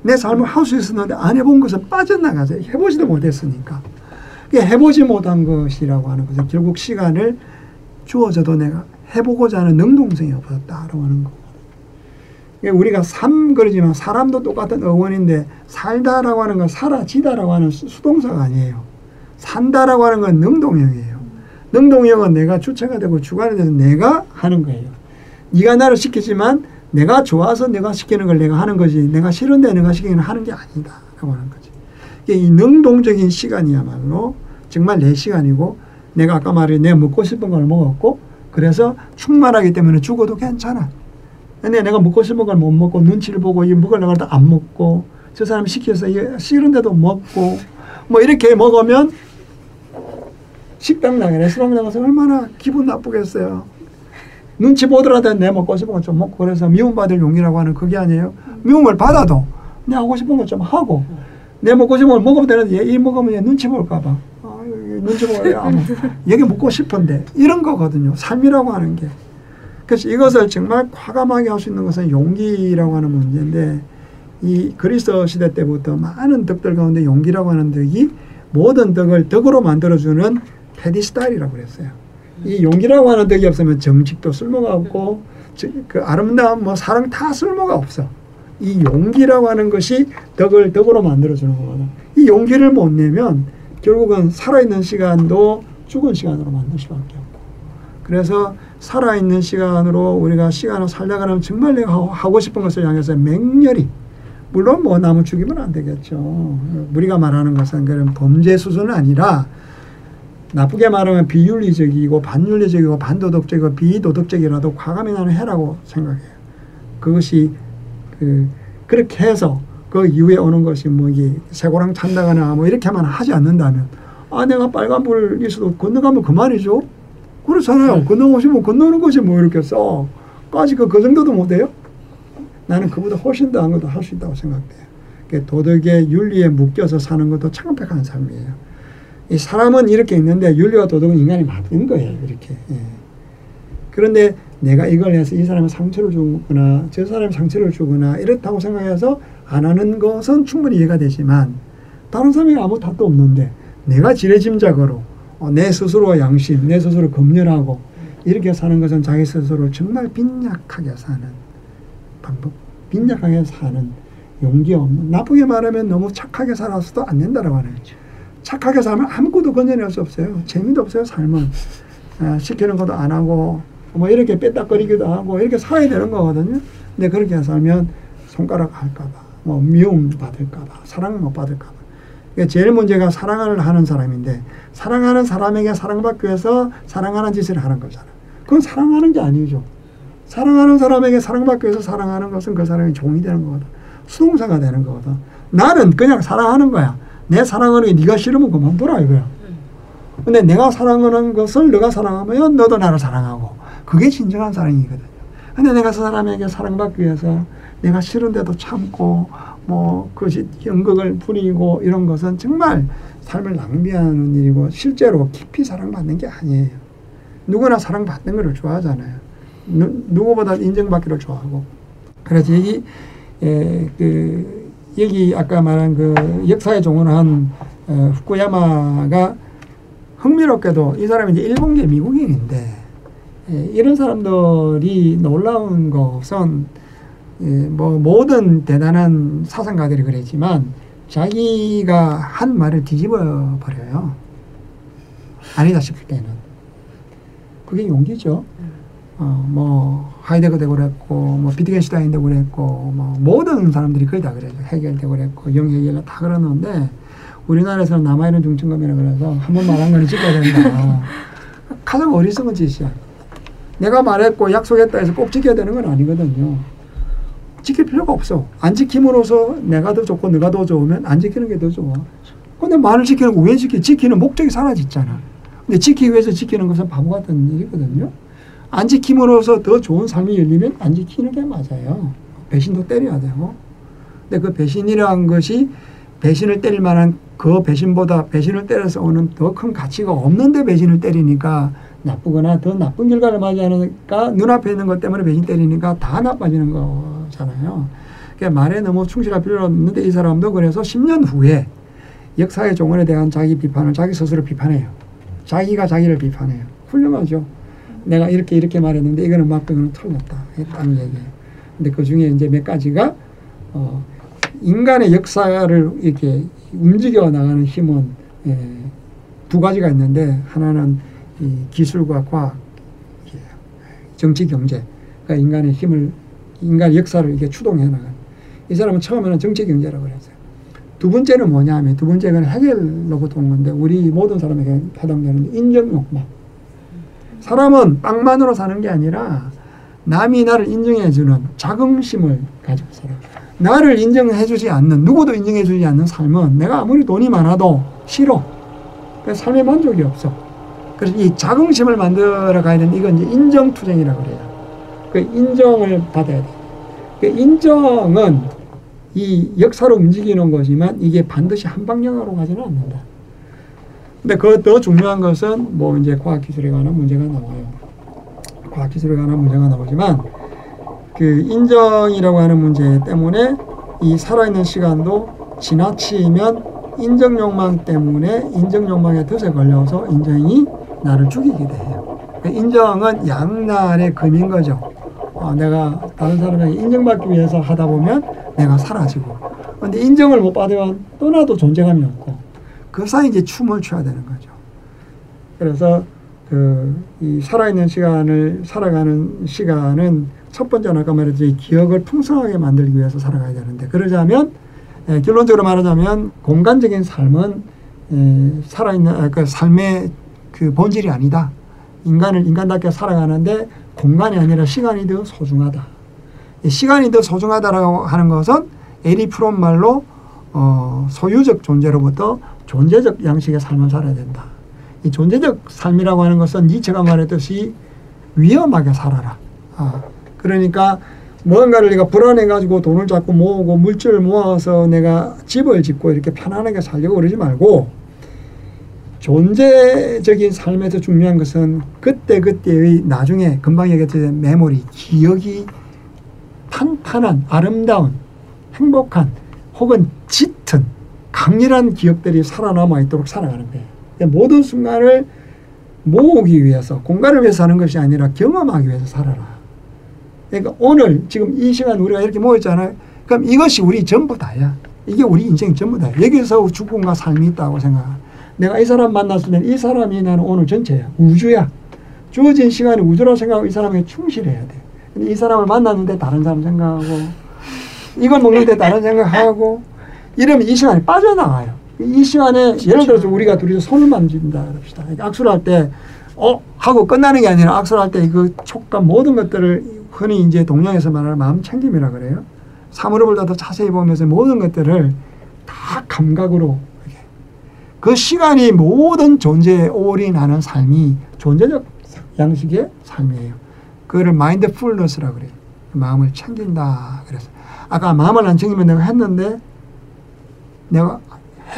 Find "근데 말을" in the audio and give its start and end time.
272.60-273.04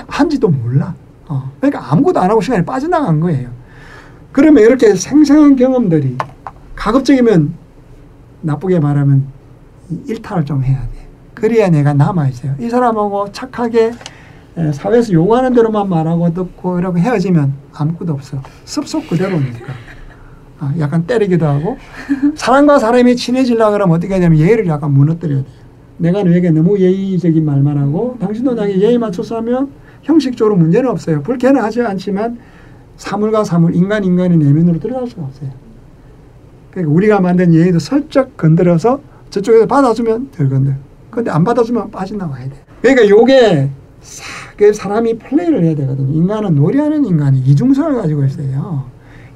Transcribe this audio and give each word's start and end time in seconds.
한지도 0.08 0.50
몰라. 0.50 0.94
어. 1.28 1.52
그러니까 1.60 1.92
아무것도 1.92 2.20
안 2.20 2.30
하고 2.30 2.42
시간이 2.42 2.66
빠져나간 2.66 3.20
거예요. 3.20 3.50
그러면 4.32 4.64
이렇게 4.64 4.94
생생한 4.96 5.56
경험들이 5.56 6.18
가급적이면 6.76 7.54
나쁘게 8.42 8.80
말하면 8.80 9.28
일탈을 10.08 10.46
좀 10.46 10.64
해야 10.64 10.80
돼. 10.82 11.08
그래야 11.34 11.70
내가 11.70 11.94
남아있어요. 11.94 12.56
이 12.60 12.70
사람하고 12.70 13.32
착하게 13.32 13.94
사회에서 14.74 15.14
요구하는 15.14 15.54
대로만 15.54 15.88
말하고 15.90 16.34
듣고 16.34 16.80
이러고 16.80 16.98
헤어지면 16.98 17.54
아무것도 17.74 18.14
없어. 18.14 18.42
습속 18.66 19.08
그대로니까. 19.08 19.74
아, 20.60 20.74
약간 20.80 21.06
때리기도 21.06 21.46
하고 21.46 21.78
사람과 22.36 22.80
사람이 22.80 23.16
친해지려고 23.16 23.74
그러면 23.74 23.96
어떻게 23.96 24.14
하냐면 24.16 24.40
예의를 24.40 24.66
약간 24.68 24.92
무너뜨려야 24.92 25.44
돼요. 25.44 25.57
내가 25.98 26.24
너에게 26.24 26.52
너무 26.52 26.80
예의적인 26.80 27.44
말만 27.44 27.78
하고 27.78 28.18
당신도 28.20 28.54
나에게 28.54 28.82
예의 28.82 28.98
맞춰서 28.98 29.38
하면 29.38 29.70
형식적으로 30.04 30.56
문제는 30.56 30.90
없어요. 30.90 31.22
불쾌는 31.24 31.62
하지 31.62 31.82
않지만 31.82 32.38
사물과 32.98 33.44
사물, 33.44 33.76
인간 33.76 34.04
인간의 34.04 34.38
내면으로 34.38 34.80
들어갈 34.80 35.08
수가 35.08 35.24
없어요. 35.24 35.50
그러니까 36.72 36.94
우리가 36.94 37.20
만든 37.20 37.54
예의도 37.54 37.80
슬쩍 37.80 38.38
건드려서 38.38 39.02
저쪽에서 39.30 39.66
받아주면 39.66 40.30
덜 40.32 40.50
건들. 40.50 40.76
근데 41.10 41.32
안 41.32 41.44
받아주면 41.44 41.92
빠져나와야 41.92 42.46
돼. 42.46 42.56
그러니까 42.82 43.10
요게 43.10 43.70
사, 44.02 44.24
그 44.56 44.72
사람이 44.74 45.18
플레이를 45.18 45.64
해야 45.64 45.76
되거든요. 45.76 46.14
인간은 46.14 46.56
놀이하는 46.56 47.06
인간이 47.06 47.40
이중성을 47.40 47.96
가지고 47.96 48.24
있어요. 48.26 48.86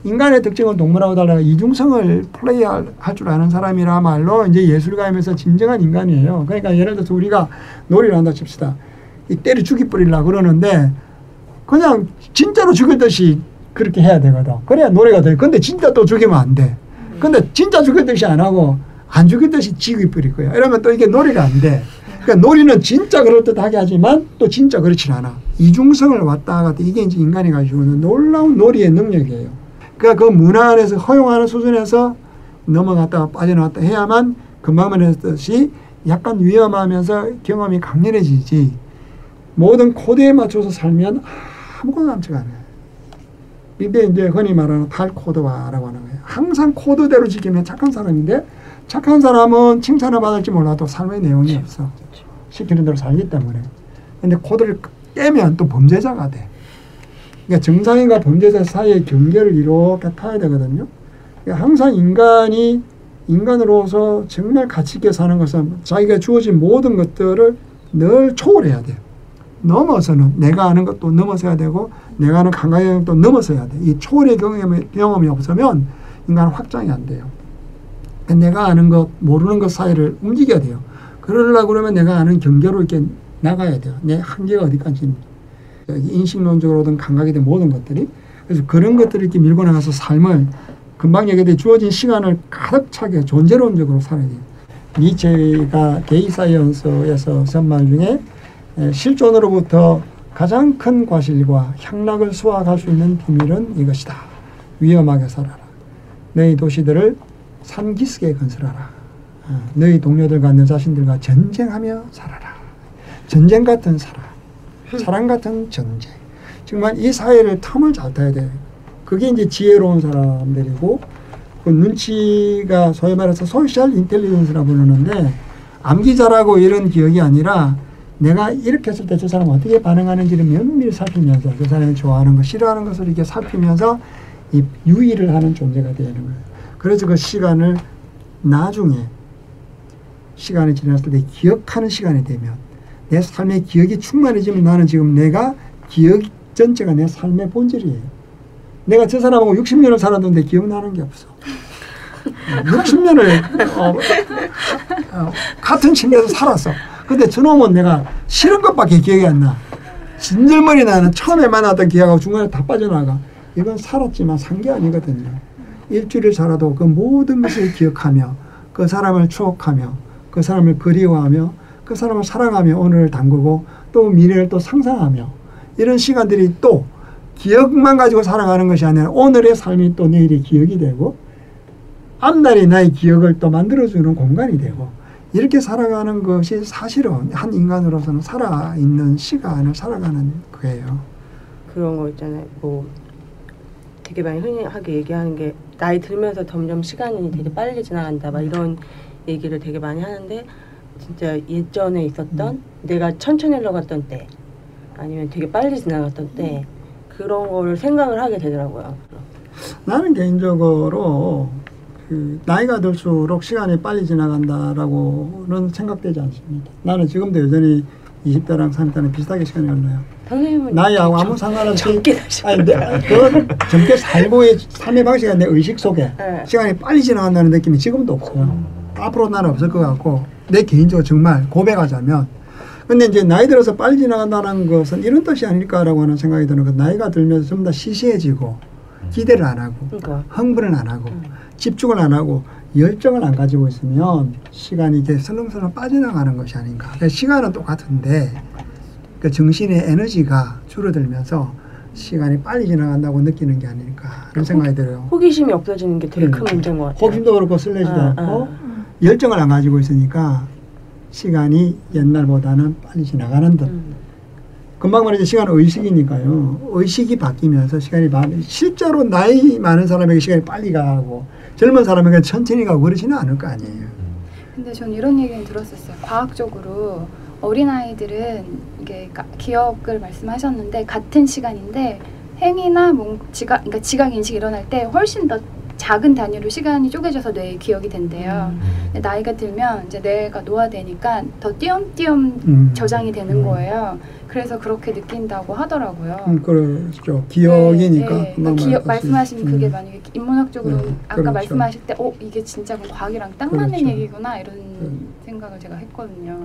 인간의 0.03 0.41
특징은 0.41 0.77
동물하고 0.77 1.13
달라 1.15 1.39
이중성을 1.39 2.25
플레이할 2.33 3.15
줄 3.15 3.29
아는 3.29 3.49
사람이라 3.49 4.01
말로 4.01 4.45
이제 4.47 4.67
예술가이면서 4.67 5.35
진정한 5.35 5.81
인간이에요. 5.81 6.45
그러니까 6.47 6.75
예를 6.75 6.95
들어서 6.95 7.13
우리가 7.13 7.47
놀이를 7.87 8.15
한다 8.15 8.33
칩시다. 8.33 8.75
이 9.29 9.35
때려 9.35 9.61
죽이 9.61 9.85
뿌리려고 9.85 10.25
그러는데 10.25 10.91
그냥 11.65 12.07
진짜로 12.33 12.73
죽일 12.73 12.97
듯이 12.97 13.39
그렇게 13.73 14.01
해야 14.01 14.19
되거든. 14.19 14.53
그래야 14.65 14.89
노래가 14.89 15.21
돼. 15.21 15.35
근데 15.35 15.59
진짜 15.59 15.93
또 15.93 16.03
죽이면 16.03 16.37
안 16.37 16.55
돼. 16.55 16.75
근데 17.19 17.47
진짜 17.53 17.83
죽일 17.83 18.05
듯이 18.05 18.25
안 18.25 18.39
하고 18.39 18.77
안 19.07 19.27
죽일 19.27 19.51
듯이 19.51 19.75
죽이 19.75 20.09
뿌릴 20.09 20.33
거야. 20.35 20.53
이러면 20.53 20.81
또 20.81 20.91
이게 20.91 21.05
놀이가 21.05 21.43
안 21.43 21.61
돼. 21.61 21.83
그러니까 22.23 22.47
놀이는 22.47 22.81
진짜 22.81 23.23
그럴듯하게 23.23 23.77
하지만 23.77 24.27
또 24.39 24.49
진짜 24.49 24.79
그렇진 24.79 25.13
않아. 25.13 25.37
이중성을 25.59 26.19
왔다 26.21 26.63
갔다 26.63 26.77
이게 26.79 27.03
이제 27.03 27.19
인간이 27.19 27.51
가지고 27.51 27.83
있는 27.83 28.01
놀라운 28.01 28.57
놀이의 28.57 28.89
능력이에요. 28.89 29.60
그러니까 30.01 30.25
그 30.25 30.31
문화 30.31 30.71
안에서 30.71 30.97
허용하는 30.97 31.45
수준에서 31.45 32.15
넘어갔다가 32.65 33.27
빠져나왔다 33.29 33.81
해야만 33.81 34.35
금방 34.63 34.89
말했듯이 34.89 35.71
약간 36.07 36.43
위험하면서 36.43 37.29
경험이 37.43 37.79
강렬해지지 37.79 38.73
모든 39.53 39.93
코드에 39.93 40.33
맞춰서 40.33 40.71
살면 40.71 41.21
아무것도 41.81 42.07
남지가 42.07 42.39
않아요. 42.39 42.61
이게 43.77 44.05
이제 44.05 44.27
흔히 44.27 44.55
말하는 44.55 44.89
탈코드화라고 44.89 45.87
하는 45.87 46.01
거예요. 46.01 46.17
항상 46.23 46.73
코드대로 46.73 47.27
지키면 47.27 47.63
착한 47.63 47.91
사람인데 47.91 48.43
착한 48.87 49.21
사람은 49.21 49.81
칭찬을 49.81 50.19
받을지 50.19 50.49
몰라도 50.49 50.87
삶의 50.87 51.21
내용이 51.21 51.55
없어. 51.57 51.87
시키는 52.49 52.85
대로 52.85 52.97
살기 52.97 53.29
때문에. 53.29 53.61
근데 54.19 54.35
코드를 54.35 54.79
깨면 55.13 55.57
또 55.57 55.67
범죄자가 55.67 56.31
돼. 56.31 56.47
그러니까 57.51 57.59
정상인과 57.59 58.21
범죄자 58.21 58.63
사이의 58.63 59.03
경계를 59.03 59.53
이렇게 59.55 60.09
타야 60.15 60.39
되거든요. 60.39 60.87
그러니까 61.43 61.65
항상 61.65 61.93
인간이 61.93 62.81
인간으로서 63.27 64.23
정말 64.29 64.69
가치 64.69 64.97
있게 64.97 65.11
사는 65.11 65.37
것은 65.37 65.79
자기가 65.83 66.19
주어진 66.19 66.61
모든 66.61 66.95
것들을 66.95 67.57
늘 67.91 68.35
초월해야 68.35 68.81
돼요. 68.83 68.95
넘어서는 69.63 70.35
내가 70.37 70.69
아는 70.69 70.85
것도 70.85 71.11
넘어서야 71.11 71.57
되고 71.57 71.91
내가 72.15 72.39
아는 72.39 72.51
감각의 72.51 73.03
도 73.03 73.15
넘어서야 73.15 73.67
돼. 73.67 73.77
이 73.81 73.99
초월의 73.99 74.37
경험이, 74.37 74.87
경험이 74.93 75.27
없으면 75.27 75.87
인간은 76.29 76.53
확장이 76.53 76.89
안 76.89 77.05
돼요. 77.05 77.25
내가 78.33 78.67
아는 78.67 78.87
것, 78.87 79.09
모르는 79.19 79.59
것 79.59 79.69
사이를 79.69 80.15
움직여야 80.21 80.61
돼요. 80.61 80.79
그러려고 81.19 81.67
그러면 81.67 81.93
내가 81.93 82.15
아는 82.15 82.39
경계로 82.39 82.77
이렇게 82.79 83.03
나가야 83.41 83.81
돼요. 83.81 83.95
내 84.01 84.21
한계가 84.23 84.63
어디까지 84.63 85.05
인 85.05 85.15
식론적으로든 86.25 86.97
감각이든 86.97 87.43
모든 87.43 87.69
것들이. 87.69 88.07
그래서 88.47 88.63
그런 88.67 88.95
것들을 88.95 89.23
이렇게 89.23 89.39
밀고 89.39 89.63
나가서 89.63 89.91
삶을 89.91 90.47
금방 90.97 91.29
얘기했듯이 91.29 91.57
주어진 91.57 91.89
시간을 91.89 92.37
가득 92.49 92.91
차게 92.91 93.25
존재론적으로 93.25 93.99
살아야 93.99 94.27
돼요. 94.27 94.39
니체가 94.99 96.01
게이 96.05 96.29
사이언스에서 96.29 97.45
선말 97.45 97.87
중에 97.87 98.19
에, 98.77 98.91
실존으로부터 98.91 100.01
가장 100.33 100.77
큰 100.77 101.05
과실과 101.05 101.73
향락을 101.79 102.33
수확할 102.33 102.77
수 102.77 102.89
있는 102.89 103.17
비밀은 103.17 103.77
이것이다. 103.77 104.15
위험하게 104.79 105.27
살아라. 105.27 105.57
너희 106.33 106.55
도시들을 106.55 107.15
산기슭에 107.63 108.33
건설하라. 108.33 108.89
어, 109.49 109.61
너희 109.73 109.99
동료들과 109.99 110.53
너 110.53 110.65
자신들과 110.65 111.19
전쟁하며 111.19 112.03
살아라. 112.11 112.55
전쟁 113.27 113.63
같은 113.63 113.97
사랑, 113.97 114.23
사랑 114.99 115.27
같은 115.27 115.69
전쟁. 115.69 116.11
정말 116.65 116.97
이 116.97 117.11
사회를 117.11 117.59
텀을 117.59 117.93
잘 117.93 118.13
타야 118.13 118.31
돼. 118.31 118.49
그게 119.05 119.29
이제 119.29 119.47
지혜로운 119.47 119.99
사람들이고 119.99 120.99
그 121.63 121.69
눈치가 121.69 122.93
소위 122.93 123.15
말해서 123.15 123.45
소셜 123.45 123.93
인텔리전스라고 123.93 124.65
부르는데 124.65 125.33
암기 125.83 126.15
잘하고 126.15 126.57
이런 126.57 126.89
기억이 126.89 127.19
아니라 127.19 127.75
내가 128.19 128.51
이렇게 128.51 128.91
했을 128.91 129.05
때 129.07 129.17
저 129.17 129.27
사람 129.27 129.49
어떻게 129.49 129.81
반응하는지를 129.81 130.45
면밀히 130.45 130.91
살피면서 130.91 131.51
저 131.57 131.65
사람이 131.65 131.95
좋아하는 131.95 132.35
것, 132.35 132.45
싫어하는 132.45 132.85
것을 132.85 133.07
이렇게 133.07 133.23
살피면서 133.23 133.99
이 134.53 134.63
유의를 134.85 135.33
하는 135.33 135.55
존재가 135.55 135.93
되는 135.93 136.13
거예요. 136.13 136.37
그래서 136.77 137.05
그 137.07 137.15
시간을 137.15 137.77
나중에 138.41 138.97
시간이 140.35 140.73
지났을 140.75 141.11
때 141.11 141.23
기억하는 141.31 141.89
시간이 141.89 142.23
되면 142.23 142.53
내 143.11 143.21
삶의 143.21 143.65
기억이 143.65 143.99
충만해지면 143.99 144.63
나는 144.63 144.87
지금 144.87 145.13
내가 145.13 145.53
기억 145.89 146.21
전체가 146.53 146.93
내 146.93 147.05
삶의 147.07 147.49
본질이에요. 147.49 147.99
내가 148.85 149.05
저 149.05 149.19
사람하고 149.19 149.53
60년을 149.55 149.97
살았는데 149.97 150.43
기억나는 150.43 150.93
게 150.93 151.01
없어. 151.01 151.27
60년을 152.65 153.77
어, 153.77 153.93
어, 155.11 155.31
같은 155.59 155.93
침대에서 155.93 156.29
살았어. 156.29 156.71
근데 157.05 157.27
저놈은 157.27 157.73
내가 157.73 158.05
싫은 158.27 158.61
것밖에 158.61 159.01
기억이 159.01 159.27
안 159.27 159.41
나. 159.41 159.57
진절머리 160.17 160.85
나는 160.85 161.11
처음에 161.11 161.49
만났던 161.49 161.89
기억하고 161.89 162.17
중간에 162.17 162.49
다 162.49 162.63
빠져나가. 162.65 163.19
이건 163.57 163.77
살았지만 163.77 164.37
산 164.37 164.61
게 164.61 164.69
아니거든요. 164.71 165.29
일주일을 165.89 166.31
살아도 166.33 166.73
그 166.73 166.85
모든 166.85 167.41
것을 167.41 167.73
기억하며 167.73 168.35
그 168.71 168.87
사람을 168.87 169.27
추억하며 169.27 169.93
그 170.31 170.41
사람을 170.41 170.79
그리워하며 170.79 171.53
그 171.91 171.95
사람을 171.95 172.23
사랑하며 172.23 172.79
오늘을 172.79 173.11
담그고 173.11 173.65
또 173.91 174.09
미래를 174.09 174.47
또 174.47 174.59
상상하며 174.59 175.29
이런 175.77 175.97
시간들이 175.97 176.55
또 176.61 176.85
기억만 177.35 177.97
가지고 177.97 178.23
살아가는 178.23 178.65
것이 178.69 178.85
아니라 178.85 179.09
오늘의 179.09 179.55
삶이 179.55 179.97
또 179.97 180.07
내일의 180.07 180.39
기억이 180.39 180.77
되고 180.79 181.17
앞날의 182.21 182.67
나의 182.67 182.93
기억을 182.93 183.39
또 183.39 183.49
만들어주는 183.49 184.15
공간이 184.15 184.57
되고 184.57 184.87
이렇게 185.33 185.59
살아가는 185.59 186.23
것이 186.23 186.63
사실은 186.63 187.29
한 187.33 187.53
인간으로서는 187.53 188.21
살아있는 188.21 189.17
시간을 189.17 189.75
살아가는 189.75 190.31
거예요. 190.53 190.97
그런 191.73 191.97
거 191.97 192.07
있잖아요. 192.07 192.45
뭐 192.61 192.85
되게 194.01 194.23
많이 194.23 194.39
흔히하게 194.39 194.93
얘기하는 194.93 195.35
게 195.35 195.53
나이 195.77 195.99
들면서 195.99 196.45
점점 196.45 196.83
시간이 196.83 197.31
되게 197.31 197.53
빨리 197.53 197.83
지나간다. 197.83 198.31
막 198.31 198.41
이런 198.41 198.77
얘기를 199.27 199.59
되게 199.59 199.77
많이 199.77 200.01
하는데 200.01 200.45
진짜 201.01 201.37
예전에 201.49 202.05
있었던 202.05 202.61
내가 202.83 203.11
천천히 203.17 203.55
흘러갔던 203.57 204.03
때 204.07 204.27
아니면 204.97 205.29
되게 205.29 205.49
빨리 205.51 205.79
지나갔던 205.79 206.29
때 206.35 206.65
그런 207.09 207.49
거를 207.49 207.75
생각을 207.75 208.21
하게 208.21 208.37
되더라고요. 208.37 208.95
나는 209.85 210.13
개인적으로 210.13 211.49
그 212.07 212.39
나이가 212.45 212.79
들수록 212.79 213.43
시간이 213.43 213.81
빨리 213.81 214.05
지나간다라고는 214.05 215.69
생각되지 215.69 216.19
않습니다. 216.19 216.71
나는 216.83 217.07
지금도 217.07 217.39
여전히 217.39 217.83
20대랑 218.25 218.71
30대는 218.71 219.11
비슷하게 219.11 219.43
시간이 219.45 219.67
흘러요. 219.67 219.99
선생님은 220.29 220.75
나이하고 220.75 221.15
아무 221.15 221.27
좀 221.29 221.37
상관없이. 221.37 221.83
아니, 222.43 222.63
내, 222.63 222.73
그 223.07 223.47
젊게 223.69 223.97
살고의 223.97 224.57
삶의 224.69 225.03
방식이 225.03 225.35
내 225.35 225.45
의식 225.45 225.79
속에 225.79 226.11
네. 226.17 226.43
시간이 226.45 226.77
빨리 226.77 227.01
지나간다는 227.01 227.49
느낌이 227.49 227.77
지금도 227.77 228.13
없어요. 228.13 228.63
앞으로 228.95 229.29
나는 229.29 229.49
없을 229.49 229.67
것 229.69 229.79
같고 229.79 230.23
내 230.51 230.63
개인적으로 230.63 231.03
정말 231.03 231.47
고백하자면 231.49 232.27
근데 232.87 233.05
이제 233.05 233.23
나이 233.23 233.47
들어서 233.47 233.75
빨리 233.75 233.97
지나간다는 233.97 234.67
것은 234.67 235.03
이런 235.03 235.23
뜻이 235.23 235.45
아닐까라고 235.45 236.01
하는 236.01 236.17
생각이 236.17 236.45
드는 236.45 236.65
건 236.65 236.77
나이가 236.77 237.09
들면서 237.09 237.47
좀 237.47 237.63
더 237.63 237.71
시시해지고 237.71 238.57
기대를 239.11 239.45
안 239.45 239.59
하고 239.59 239.75
그러니까 239.87 240.23
흥분을 240.29 240.73
안 240.75 240.87
하고 240.87 241.09
음. 241.09 241.23
집중을 241.57 241.99
안 241.99 242.11
하고 242.13 242.43
열정을 242.75 243.23
안 243.23 243.35
가지고 243.35 243.67
있으면 243.67 244.33
시간이 244.51 244.99
이제 244.99 245.17
슬렁슬렁 245.17 245.73
빠져나가는 245.73 246.35
것이 246.37 246.57
아닌가. 246.57 246.85
그러니까 246.87 247.07
시간은 247.09 247.51
똑같은데 247.51 248.31
그 249.19 249.29
정신의 249.29 249.83
에너지가 249.87 250.61
줄어들면서 250.67 251.53
시간이 251.93 252.41
빨리 252.41 252.65
지나간다고 252.67 253.21
느끼는 253.21 253.59
게 253.59 253.67
아닐까 253.67 254.09
그런 254.31 254.45
생각이 254.45 254.73
들어요. 254.73 255.07
호기심이 255.11 255.51
없어지는 255.53 255.99
게 255.99 256.09
되게 256.09 256.29
큰. 256.29 256.43
문제인 256.45 256.77
것 256.77 256.85
같아요. 256.85 257.05
호기심도 257.05 257.33
그렇고 257.33 257.57
설레지도 257.57 257.93
아, 257.99 258.13
않고 258.17 258.47
아. 258.49 258.70
열정을 259.01 259.39
안 259.39 259.49
가지고 259.49 259.79
있으니까 259.79 260.47
시간이 261.11 261.77
옛날보다는 261.93 262.75
빨리 262.81 263.03
지나가는 263.03 263.57
듯. 263.57 263.65
음. 263.67 263.95
금방 264.79 265.03
말이죠. 265.05 265.25
시간은 265.25 265.53
의식이니까요. 265.59 266.69
의식이 266.71 267.17
바뀌면서 267.17 267.79
시간이 267.79 268.09
많, 268.09 268.41
실제로 268.41 269.03
나이 269.03 269.59
많은 269.59 269.85
사람에게 269.85 270.19
시간이 270.19 270.43
빨리 270.43 270.71
가고 270.71 271.25
젊은 271.55 271.83
사람에게 271.83 272.21
천천히 272.21 272.65
가고 272.65 272.81
그러지는 272.81 273.15
않을 273.17 273.37
거 273.37 273.47
아니에요. 273.47 273.85
근데 274.55 274.73
전 274.73 274.91
이런 274.91 275.19
얘기는 275.19 275.43
들었었어요. 275.43 275.95
과학적으로 276.01 277.07
어린 277.41 277.69
아이들은 277.69 278.45
이게 278.81 279.09
가- 279.13 279.25
기억을 279.37 279.99
말씀하셨는데 279.99 280.85
같은 280.85 281.25
시간인데 281.25 281.99
행위나 282.39 282.91
뭔 282.93 283.19
지각, 283.31 283.59
그러니까 283.63 283.81
지각 283.81 284.13
인식 284.13 284.35
일어날 284.35 284.67
때 284.67 284.83
훨씬 284.83 285.27
더 285.27 285.37
작은 285.81 286.13
단위로 286.13 286.47
시간이 286.47 286.91
쪼개져서 286.91 287.31
뇌에 287.31 287.57
기억이 287.57 287.89
된대요. 287.89 288.53
근데 288.93 288.99
나이가 288.99 289.35
들면 289.35 289.87
이제 289.87 289.99
뇌가 289.99 290.41
노화되니까 290.41 291.23
더 291.39 291.51
띄엄띄엄 291.57 292.39
음. 292.47 292.71
저장이 292.75 293.11
되는 293.11 293.37
음. 293.37 293.43
거예요. 293.43 293.97
그래서 294.27 294.59
그렇게 294.59 294.93
느낀다고 294.93 295.55
하더라고요. 295.55 296.25
음, 296.27 296.41
그렇죠. 296.43 297.25
기억이니까. 297.29 298.15
네, 298.15 298.35
네. 298.37 298.55
기억. 298.55 298.85
말씀하신 298.85 299.43
그게 299.43 299.65
음. 299.65 299.71
만약에 299.71 300.01
인문학적으로 300.13 300.77
네, 300.77 300.95
아까 301.07 301.15
그렇죠. 301.15 301.31
말씀하실 301.33 301.81
때, 301.87 301.95
어 301.97 302.13
이게 302.19 302.43
진짜 302.43 302.77
그럼 302.77 302.91
과학이랑 302.91 303.33
딱 303.39 303.51
맞는 303.51 303.79
그렇죠. 303.79 303.87
얘기구나 303.87 304.37
이런 304.37 304.55
음. 304.57 305.07
생각을 305.25 305.59
제가 305.59 305.75
했거든요. 305.77 306.37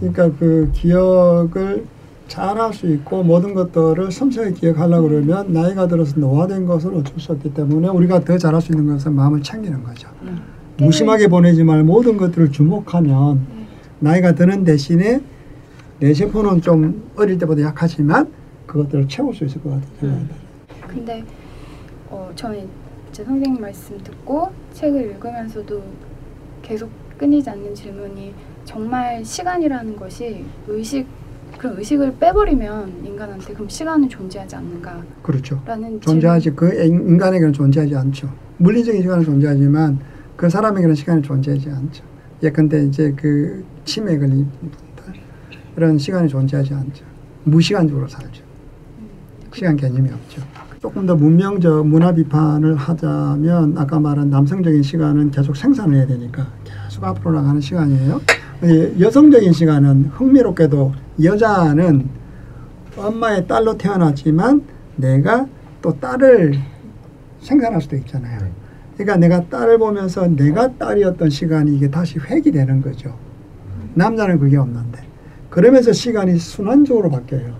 그러니까 0.00 0.30
그 0.36 0.68
기억을 0.74 1.86
잘할 2.28 2.72
수 2.72 2.86
있고 2.92 3.22
모든 3.22 3.54
것들을 3.54 4.12
섬세하게 4.12 4.52
기억하려고 4.52 5.08
그러면 5.08 5.52
나이가 5.52 5.88
들어서 5.88 6.18
노화된 6.20 6.66
것은 6.66 6.94
어쩔 6.94 7.18
수 7.18 7.32
없기 7.32 7.54
때문에 7.54 7.88
우리가 7.88 8.20
더 8.20 8.38
잘할 8.38 8.60
수 8.60 8.72
있는 8.72 8.86
것은 8.92 9.14
마음을 9.14 9.42
챙기는 9.42 9.82
거죠. 9.82 10.08
음. 10.22 10.40
무심하게 10.78 11.26
보내지 11.28 11.64
말고 11.64 11.84
모든 11.84 12.16
것들을 12.16 12.52
주목하면 12.52 13.46
네. 13.48 13.66
나이가 13.98 14.32
드는 14.32 14.62
대신에 14.62 15.20
내 15.98 16.14
세포는 16.14 16.60
좀 16.60 17.10
어릴 17.16 17.38
때보다 17.38 17.62
약하지만 17.62 18.30
그것들을 18.66 19.08
채울 19.08 19.34
수 19.34 19.44
있을 19.44 19.60
것 19.62 19.70
같아요. 19.70 20.10
음. 20.12 20.30
근데 20.86 21.24
어, 22.10 22.30
저는 22.36 22.68
제 23.10 23.24
선생님 23.24 23.60
말씀 23.60 23.98
듣고 24.04 24.52
책을 24.74 25.10
읽으면서도 25.10 25.82
계속 26.62 26.90
끊이지 27.16 27.50
않는 27.50 27.74
질문이 27.74 28.32
정말 28.64 29.24
시간이라는 29.24 29.96
것이 29.96 30.44
의식 30.68 31.06
그런 31.56 31.78
의식을 31.78 32.16
빼버리면 32.18 33.04
인간한테 33.04 33.54
그럼 33.54 33.68
시간은 33.68 34.08
존재하지 34.08 34.56
않는가라는 34.56 35.06
그렇죠. 35.22 35.62
존재하지 36.00 36.50
그 36.50 36.72
인간에게는 36.84 37.52
존재하지 37.52 37.96
않죠. 37.96 38.30
물리적인 38.58 39.02
시간은 39.02 39.24
존재하지만 39.24 39.98
그 40.36 40.48
사람에게는 40.48 40.94
시간이 40.94 41.22
존재하지 41.22 41.70
않죠. 41.70 42.04
예컨대 42.42 42.84
이제 42.84 43.12
그 43.16 43.64
치매 43.84 44.18
걸린 44.18 44.48
분들 44.60 45.20
이런 45.76 45.98
시간이 45.98 46.28
존재하지 46.28 46.74
않죠. 46.74 47.04
무시간적으로 47.44 48.06
살죠. 48.06 48.44
시간 49.54 49.76
개념이 49.76 50.10
없죠. 50.10 50.42
조금 50.80 51.06
더 51.06 51.16
문명적 51.16 51.86
문화 51.88 52.12
비판을 52.12 52.76
하자면 52.76 53.76
아까 53.76 53.98
말한 53.98 54.30
남성적인 54.30 54.82
시간은 54.82 55.32
계속 55.32 55.56
생산을 55.56 55.96
해야 55.96 56.06
되니까 56.06 56.46
계속 56.64 57.02
앞으로 57.04 57.32
나가는 57.32 57.60
시간이에요. 57.60 58.20
여성적인 58.62 59.52
시간은 59.52 60.06
흥미롭게도 60.06 60.92
여자는 61.22 62.08
엄마의 62.96 63.46
딸로 63.46 63.78
태어났지만 63.78 64.62
내가 64.96 65.46
또 65.80 65.98
딸을 65.98 66.58
생산할 67.40 67.80
수도 67.80 67.96
있잖아요. 67.96 68.40
그러니까 68.94 69.16
내가 69.16 69.48
딸을 69.48 69.78
보면서 69.78 70.26
내가 70.26 70.76
딸이었던 70.76 71.30
시간이 71.30 71.76
이게 71.76 71.88
다시 71.88 72.18
회귀되는 72.18 72.82
거죠. 72.82 73.16
남자는 73.94 74.40
그게 74.40 74.56
없는데. 74.56 75.02
그러면서 75.50 75.92
시간이 75.92 76.38
순환적으로 76.38 77.08
바뀌어요. 77.10 77.56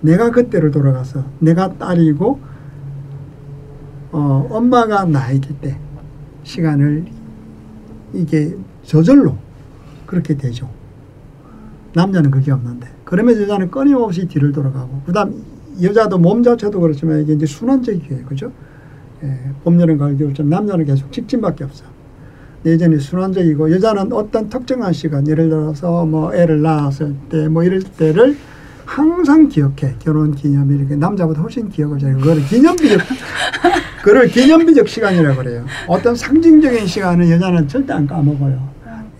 내가 0.00 0.30
그때를 0.30 0.72
돌아가서 0.72 1.24
내가 1.38 1.72
딸이고 1.78 2.40
어, 4.10 4.48
엄마가 4.50 5.04
나이기 5.04 5.54
때 5.60 5.78
시간을 6.42 7.04
이게 8.12 8.56
저절로 8.82 9.36
그렇게 10.06 10.36
되죠. 10.36 10.68
남자는 11.94 12.30
그게 12.30 12.50
없는데. 12.50 12.88
그러면 13.04 13.40
여자는 13.40 13.70
끊임없이 13.70 14.26
뒤를 14.26 14.52
돌아가고, 14.52 15.02
그 15.06 15.12
다음 15.12 15.42
여자도 15.80 16.18
몸 16.18 16.42
자체도 16.42 16.80
그렇지만 16.80 17.22
이게 17.22 17.34
이제 17.34 17.46
순환적이에요. 17.46 18.24
그죠? 18.26 18.52
예, 19.22 19.38
봄, 19.62 19.80
여름, 19.80 19.98
가을, 19.98 20.16
겨울처럼 20.16 20.50
남자는 20.50 20.84
계속 20.84 21.10
직진밖에 21.12 21.64
없어. 21.64 21.84
예전에 22.66 22.98
순환적이고, 22.98 23.72
여자는 23.72 24.12
어떤 24.12 24.48
특정한 24.48 24.92
시간, 24.92 25.26
예를 25.28 25.48
들어서 25.48 26.04
뭐 26.04 26.34
애를 26.34 26.62
낳았을 26.62 27.14
때, 27.28 27.48
뭐 27.48 27.62
이럴 27.62 27.82
때를 27.82 28.36
항상 28.84 29.48
기억해. 29.48 29.96
결혼 29.98 30.34
기념일, 30.34 30.86
남자보다 30.98 31.42
훨씬 31.42 31.68
기억을 31.68 31.98
잘해. 31.98 32.14
그거를 32.14 32.42
기념비적, 32.44 33.00
그걸 34.02 34.28
기념비적 34.28 34.88
시간이라고 34.88 35.36
그래요. 35.42 35.64
어떤 35.88 36.14
상징적인 36.14 36.86
시간은 36.86 37.30
여자는 37.30 37.68
절대 37.68 37.92
안 37.92 38.06
까먹어요. 38.06 38.73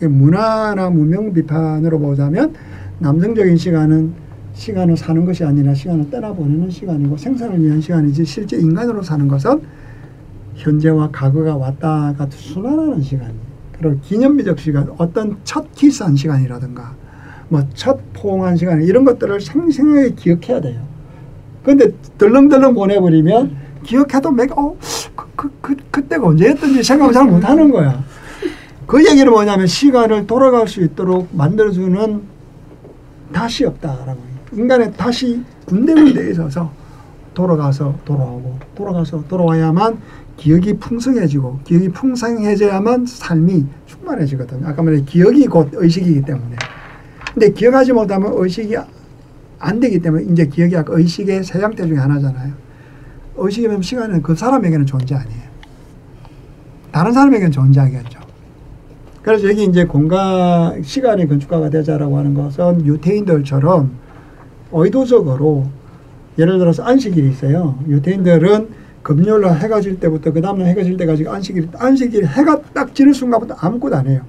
문화나 0.09 0.91
문명 0.91 1.33
비판으로 1.33 1.99
보자면 1.99 2.55
남성적인 2.99 3.57
시간은 3.57 4.13
시간을 4.55 4.97
사는 4.97 5.25
것이 5.25 5.45
아니라 5.45 5.75
시간을 5.75 6.11
떠나보내는 6.11 6.71
시간이고 6.71 7.17
생산을 7.17 7.63
위한 7.63 7.81
시간이지 7.81 8.25
실제 8.25 8.57
인간으로 8.57 9.03
사는 9.03 9.27
것은 9.27 9.61
현재와 10.55 11.11
과거가 11.11 11.57
왔다 11.57 12.15
갔다 12.17 12.31
순환하는 12.31 13.03
시간이에요. 13.03 13.55
그리고 13.79 13.99
기념비적 14.03 14.61
시간, 14.61 14.89
어떤 14.99 15.37
첫 15.43 15.73
키스한 15.75 16.15
시간이라든가 16.15 16.95
뭐 17.49 17.63
첫 17.75 17.99
포옹한 18.15 18.57
시간 18.57 18.83
이런 18.83 19.05
것들을 19.05 19.41
생생하게 19.41 20.15
기억해야 20.15 20.61
돼요. 20.61 20.81
근데 21.65 21.91
덜렁덜렁 22.19 22.75
보내버리면 22.75 23.57
기억해도 23.83 24.31
내가 24.31 24.55
어, 24.55 24.77
그, 25.17 25.27
그, 25.37 25.51
그, 25.61 25.77
그때가 25.91 26.27
언제였던지 26.29 26.83
생각을 26.83 27.13
잘 27.13 27.27
못하는 27.27 27.71
거야. 27.71 28.03
그 28.87 29.05
얘기는 29.09 29.31
뭐냐면 29.31 29.67
시간을 29.67 30.27
돌아갈 30.27 30.69
수 30.69 30.83
있도록 30.83 31.29
만들어주는 31.33 32.23
다시 33.33 33.65
없다라고. 33.65 34.19
인간의 34.53 34.93
다시 34.97 35.43
군데군데 35.67 36.31
있어서 36.31 36.71
돌아가서 37.33 37.95
돌아오고 38.05 38.59
돌아가서 38.77 39.25
돌아와야만 39.27 39.99
기억이 40.37 40.77
풍성해지고 40.79 41.61
기억이 41.65 41.89
풍성해져야만 41.89 43.07
삶이 43.07 43.67
충만해지거든요. 43.87 44.67
아까 44.67 44.83
말한 44.83 45.05
기억이 45.05 45.47
곧 45.47 45.71
의식이기 45.73 46.23
때문에. 46.23 46.57
근데 47.33 47.51
기억하지 47.51 47.93
못하면 47.93 48.33
의식이 48.37 48.77
안 49.59 49.81
되기 49.81 49.99
때문에 49.99 50.25
이제 50.31 50.47
기억이 50.47 50.77
아까 50.77 50.93
의식의 50.97 51.45
세 51.45 51.61
형태 51.61 51.87
중에 51.87 51.97
하나잖아요. 51.97 52.53
의식이면 53.37 53.83
시간은 53.83 54.23
그 54.23 54.35
사람에게는 54.35 54.87
존재 54.87 55.15
아니에요. 55.15 55.43
다른 56.93 57.13
사람에게는 57.13 57.51
존재하겠죠. 57.51 58.24
그래서 59.25 59.49
여기 59.49 59.65
이제 59.65 59.85
공간 59.85 60.83
시간의 60.83 61.27
건축가가 61.29 61.71
되자라고 61.71 62.19
하는 62.19 62.35
것은 62.35 62.85
유태인들처럼 62.85 63.91
의도적으로 64.71 65.65
예를 66.39 66.59
들어서 66.59 66.83
안식일이 66.83 67.31
있어요. 67.31 67.79
유태인들은 67.89 68.69
금요일날 69.03 69.61
해가 69.61 69.81
질 69.81 69.99
때부터 69.99 70.31
그 70.31 70.43
다음날 70.43 70.69
해가 70.69 70.83
질 70.83 70.99
때까지 70.99 71.27
안식일 71.27 71.69
안식일 71.75 72.27
해가 72.27 72.61
딱 72.75 72.95
지는 72.95 73.15
순간부터 73.15 73.55
아무것도 73.55 73.97
안 73.97 74.07
해요. 74.09 74.21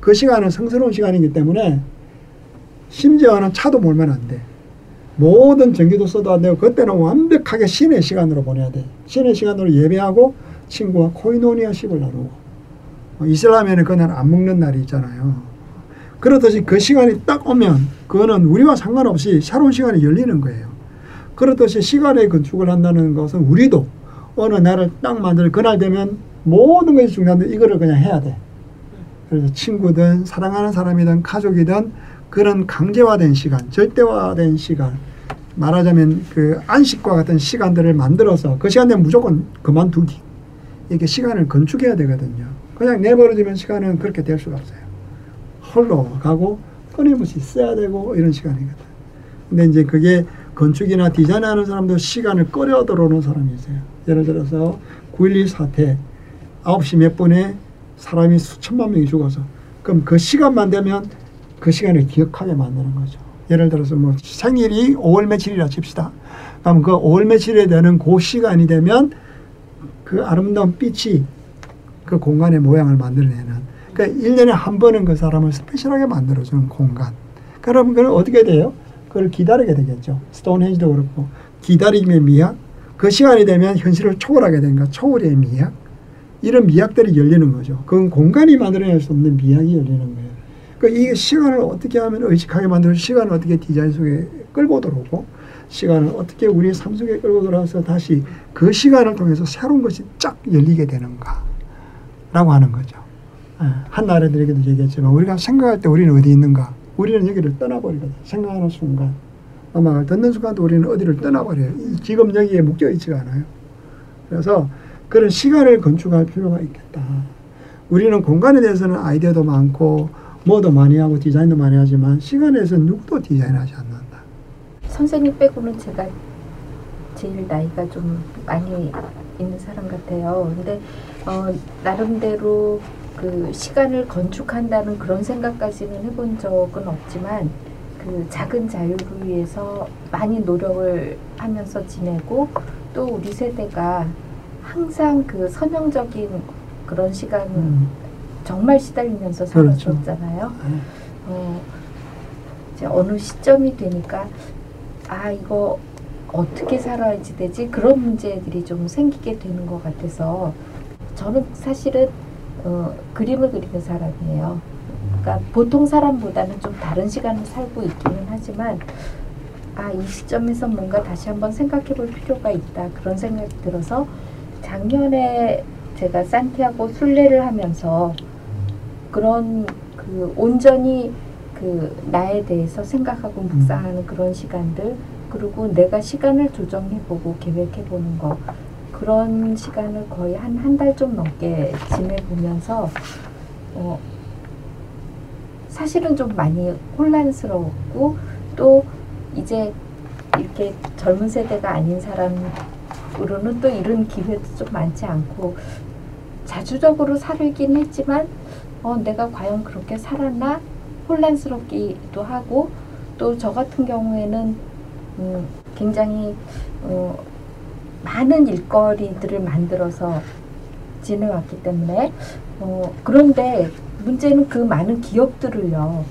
그 0.00 0.12
시간은 0.12 0.50
성스러운 0.50 0.92
시간이기 0.92 1.32
때문에 1.32 1.80
심지어는 2.90 3.54
차도 3.54 3.78
몰면 3.78 4.10
안 4.10 4.28
돼. 4.28 4.38
모든 5.16 5.72
전기도 5.72 6.06
써도 6.06 6.30
안 6.30 6.42
되고 6.42 6.58
그때는 6.58 6.94
완벽하게 6.94 7.66
신의 7.66 8.02
시간으로 8.02 8.42
보내야 8.42 8.70
돼. 8.70 8.84
신의 9.06 9.34
시간으로 9.34 9.72
예배하고 9.72 10.34
친구와 10.68 11.10
코이노니아식을 11.14 12.00
나누고 12.00 12.24
어, 12.24 12.41
이슬람에는 13.26 13.84
그날 13.84 14.10
안 14.10 14.30
먹는 14.30 14.58
날이 14.58 14.80
있잖아요. 14.80 15.42
그렇듯이 16.20 16.62
그 16.62 16.78
시간이 16.78 17.22
딱 17.26 17.46
오면 17.46 17.88
그거는 18.06 18.44
우리와 18.44 18.76
상관없이 18.76 19.40
새로운 19.40 19.72
시간이 19.72 20.04
열리는 20.04 20.40
거예요. 20.40 20.68
그렇듯이 21.34 21.82
시간의 21.82 22.28
건축을 22.28 22.70
한다는 22.70 23.14
것은 23.14 23.40
우리도 23.40 23.86
어느 24.36 24.54
날을 24.54 24.90
딱 25.02 25.20
만들 25.20 25.50
그날 25.50 25.78
되면 25.78 26.18
모든 26.44 26.94
것이 26.94 27.08
중요한데 27.08 27.48
이거를 27.48 27.78
그냥 27.78 27.96
해야 27.96 28.20
돼. 28.20 28.36
그래서 29.28 29.52
친구든 29.52 30.24
사랑하는 30.24 30.72
사람이든 30.72 31.22
가족이든 31.22 31.92
그런 32.30 32.66
강제화된 32.66 33.34
시간, 33.34 33.70
절대화된 33.70 34.56
시간, 34.56 34.98
말하자면 35.56 36.24
그 36.32 36.60
안식과 36.66 37.14
같은 37.14 37.38
시간들을 37.38 37.92
만들어서 37.94 38.56
그 38.58 38.68
시간 38.68 38.88
되면 38.88 39.02
무조건 39.02 39.46
그만두기. 39.62 40.20
이렇게 40.88 41.06
시간을 41.06 41.48
건축해야 41.48 41.96
되거든요. 41.96 42.46
그냥 42.82 43.00
내버려두면 43.00 43.54
시간은 43.54 44.00
그렇게 44.00 44.24
될 44.24 44.40
수가 44.40 44.56
없어요. 44.56 44.78
홀로 45.72 46.10
가고 46.20 46.58
끊임없이 46.92 47.38
써야 47.38 47.76
되고 47.76 48.16
이런 48.16 48.32
시간이거든. 48.32 48.74
근데 49.48 49.66
이제 49.66 49.84
그게 49.84 50.26
건축이나 50.56 51.10
디자인하는 51.10 51.64
사람도 51.64 51.96
시간을 51.96 52.48
끌어 52.50 52.84
들어오는 52.84 53.22
사람이 53.22 53.54
있어요. 53.54 53.76
예를 54.08 54.24
들어서 54.24 54.80
9.11 55.16 55.46
사태 55.46 55.96
9시 56.64 56.96
몇 56.96 57.16
분에 57.16 57.54
사람이 57.98 58.40
수천만 58.40 58.90
명이 58.90 59.06
죽어서 59.06 59.42
그럼 59.84 60.02
그 60.04 60.18
시간만 60.18 60.70
되면 60.70 61.08
그 61.60 61.70
시간을 61.70 62.08
기억하게 62.08 62.54
만드는 62.54 62.96
거죠. 62.96 63.20
예를 63.48 63.68
들어서 63.68 63.94
뭐 63.94 64.16
생일이 64.20 64.96
5월 64.96 65.26
며칠이라 65.26 65.68
칩시다. 65.68 66.10
그럼 66.62 66.82
그 66.82 66.90
5월 66.90 67.26
며칠에 67.26 67.68
되는 67.68 68.00
그 68.00 68.18
시간이 68.18 68.66
되면 68.66 69.12
그 70.02 70.24
아름다운 70.24 70.76
빛이 70.76 71.24
그 72.12 72.18
공간의 72.18 72.60
모양을 72.60 72.96
만들어내는 72.98 73.54
그러니까 73.94 74.20
1년에 74.20 74.50
한 74.50 74.78
번은 74.78 75.06
그 75.06 75.16
사람을 75.16 75.50
스페셜하게 75.50 76.04
만들어주는 76.04 76.68
공간. 76.68 77.14
그럼 77.62 77.94
그걸 77.94 78.06
어떻게 78.06 78.44
돼요? 78.44 78.74
그걸 79.08 79.30
기다리게 79.30 79.74
되겠죠. 79.74 80.20
스톤헨지도 80.30 80.92
그렇고 80.92 81.28
기다림의 81.62 82.20
미학 82.20 82.56
그 82.98 83.08
시간이 83.08 83.46
되면 83.46 83.78
현실을 83.78 84.18
초월하게 84.18 84.60
되니까 84.60 84.84
초월의 84.90 85.36
미학 85.36 85.72
이런 86.42 86.66
미학들이 86.66 87.16
열리는 87.16 87.50
거죠. 87.50 87.82
그건 87.86 88.10
공간이 88.10 88.58
만들어낼 88.58 89.00
수 89.00 89.12
없는 89.12 89.38
미학이 89.38 89.74
열리는 89.74 89.98
거예요. 89.98 90.30
그러니까 90.78 91.00
이 91.00 91.14
시간을 91.14 91.60
어떻게 91.60 91.98
하면 91.98 92.24
의식하게 92.24 92.66
만들고 92.66 92.94
시간을 92.94 93.32
어떻게 93.32 93.56
디자인 93.56 93.90
속에 93.90 94.28
끌고 94.52 94.82
들어오고 94.82 95.24
시간을 95.68 96.12
어떻게 96.14 96.46
우리 96.46 96.74
삶 96.74 96.94
속에 96.94 97.20
끌고 97.20 97.42
들어와서 97.42 97.82
다시 97.82 98.22
그 98.52 98.70
시간을 98.70 99.14
통해서 99.14 99.46
새로운 99.46 99.80
것이 99.80 100.04
쫙 100.18 100.36
열리게 100.52 100.84
되는가 100.84 101.51
라고 102.32 102.52
하는 102.52 102.72
거죠. 102.72 102.98
예, 103.62 103.66
한나라들에게도 103.90 104.60
얘기했지만 104.70 105.12
우리가 105.12 105.36
생각할 105.36 105.80
때 105.80 105.88
우리는 105.88 106.16
어디 106.16 106.30
있는가 106.30 106.74
우리는 106.96 107.26
여기를 107.28 107.58
떠나버리거든 107.58 108.12
생각하는 108.24 108.68
순간 108.68 109.14
음악을 109.74 110.06
듣는 110.06 110.32
순간도 110.32 110.62
우리는 110.62 110.88
어디를 110.88 111.18
떠나버려요. 111.18 111.96
지금 112.02 112.34
여기에 112.34 112.62
묶여 112.62 112.90
있지가 112.90 113.20
않아요. 113.20 113.44
그래서 114.28 114.68
그런 115.08 115.30
시간을 115.30 115.80
건축할 115.80 116.26
필요가 116.26 116.60
있겠다. 116.60 117.02
우리는 117.90 118.22
공간에 118.22 118.60
대해서는 118.60 118.96
아이디어도 118.96 119.44
많고 119.44 120.08
뭐도 120.44 120.70
많이 120.70 120.96
하고 120.98 121.18
디자인도 121.18 121.56
많이 121.56 121.76
하지만 121.76 122.18
시간에서 122.18 122.76
누구도 122.76 123.20
디자인하지 123.20 123.74
않는다. 123.74 124.22
선생님 124.88 125.36
빼고는 125.38 125.78
제가 125.78 126.06
제일 127.14 127.46
나이가 127.46 127.88
좀 127.90 128.18
많이 128.44 128.90
있는 129.38 129.58
사람 129.58 129.88
같아요. 129.88 130.52
근데 130.56 130.80
어, 131.26 131.54
나름대로 131.84 132.80
그 133.16 133.52
시간을 133.52 134.08
건축한다는 134.08 134.98
그런 134.98 135.22
생각까지는 135.22 136.04
해본 136.04 136.38
적은 136.38 136.88
없지만 136.88 137.50
그 137.98 138.26
작은 138.30 138.68
자유를 138.68 139.06
위해서 139.24 139.86
많이 140.10 140.40
노력을 140.40 141.16
하면서 141.36 141.86
지내고 141.86 142.48
또 142.92 143.06
우리 143.06 143.32
세대가 143.32 144.06
항상 144.62 145.24
그 145.24 145.48
선형적인 145.48 146.42
그런 146.86 147.12
시간을 147.12 147.50
음. 147.54 147.88
정말 148.44 148.80
시달리면서 148.80 149.44
그렇죠. 149.46 149.92
살았었잖아요. 149.92 150.52
네. 150.68 150.78
어, 151.28 151.60
이제 152.74 152.86
어느 152.86 153.16
시점이 153.16 153.76
되니까 153.76 154.26
아 155.08 155.30
이거 155.30 155.78
어떻게 156.32 156.78
살아야지 156.78 157.36
되지 157.36 157.68
그런 157.68 158.00
문제들이 158.00 158.64
좀 158.64 158.88
생기게 158.88 159.38
되는 159.38 159.66
것 159.66 159.82
같아서 159.84 160.52
저는 161.22 161.44
사실은 161.54 162.08
어, 162.64 162.92
그림을 163.14 163.50
그리는 163.52 163.80
사람이에요. 163.80 164.60
그러니까 165.20 165.38
보통 165.52 165.86
사람보다는 165.86 166.60
좀 166.60 166.74
다른 166.80 167.08
시간을 167.08 167.44
살고 167.46 167.82
있기는 167.82 168.26
하지만 168.28 168.78
아 169.76 169.90
이 169.92 170.02
시점에서 170.06 170.66
뭔가 170.68 171.02
다시 171.02 171.28
한번 171.28 171.50
생각해 171.52 171.84
볼 171.94 172.06
필요가 172.08 172.50
있다 172.50 172.88
그런 172.94 173.16
생각이 173.16 173.48
들어서 173.62 174.06
작년에 174.60 175.64
제가 175.96 176.24
산티아고 176.24 176.88
순례를 176.88 177.46
하면서 177.46 178.12
그런 179.10 179.64
그 179.96 180.32
온전히 180.36 181.12
그 181.54 181.96
나에 182.10 182.44
대해서 182.44 182.82
생각하고 182.84 183.40
묵상하는 183.42 184.04
그런 184.06 184.34
시간들 184.34 184.94
그리고 185.30 185.68
내가 185.72 186.00
시간을 186.00 186.52
조정해 186.52 187.00
보고 187.08 187.36
계획해 187.40 187.84
보는 187.84 188.18
거 188.18 188.36
그런 189.02 189.56
시간을 189.56 190.08
거의 190.08 190.36
한 190.36 190.56
한 190.58 190.76
달 190.78 190.94
좀 190.94 191.16
넘게 191.16 191.72
지내보면서 191.96 192.88
어, 193.74 193.98
사실은 195.68 196.14
좀 196.14 196.28
많이 196.36 196.70
혼란스러웠고 196.96 198.16
또 198.54 198.84
이제 199.34 199.72
이렇게 200.38 200.72
젊은 200.96 201.28
세대가 201.28 201.70
아닌 201.74 202.00
사람으로는 202.00 203.60
또 203.60 203.68
이런 203.68 204.06
기회도 204.06 204.42
좀 204.56 204.68
많지 204.70 205.04
않고 205.04 205.56
자주적으로 206.44 207.16
살긴 207.16 207.76
했지만 207.78 208.28
어, 208.84 208.96
내가 208.96 209.28
과연 209.30 209.64
그렇게 209.64 209.98
살았나? 209.98 210.60
혼란스럽기도 211.08 212.22
하고 212.22 212.70
또 213.18 213.36
저 213.36 213.52
같은 213.52 213.84
경우에는 213.84 214.56
음, 215.18 215.46
굉장히 215.74 216.34
어, 216.84 217.18
많은 218.04 218.46
일거리들을 218.48 219.40
만들어서 219.40 220.20
지내왔기 221.02 221.62
때문에 221.62 222.12
어, 222.60 222.92
그런데 223.02 223.70
문제는 224.04 224.48
그 224.48 224.58
많은 224.58 225.00
기업들을요 225.00 226.04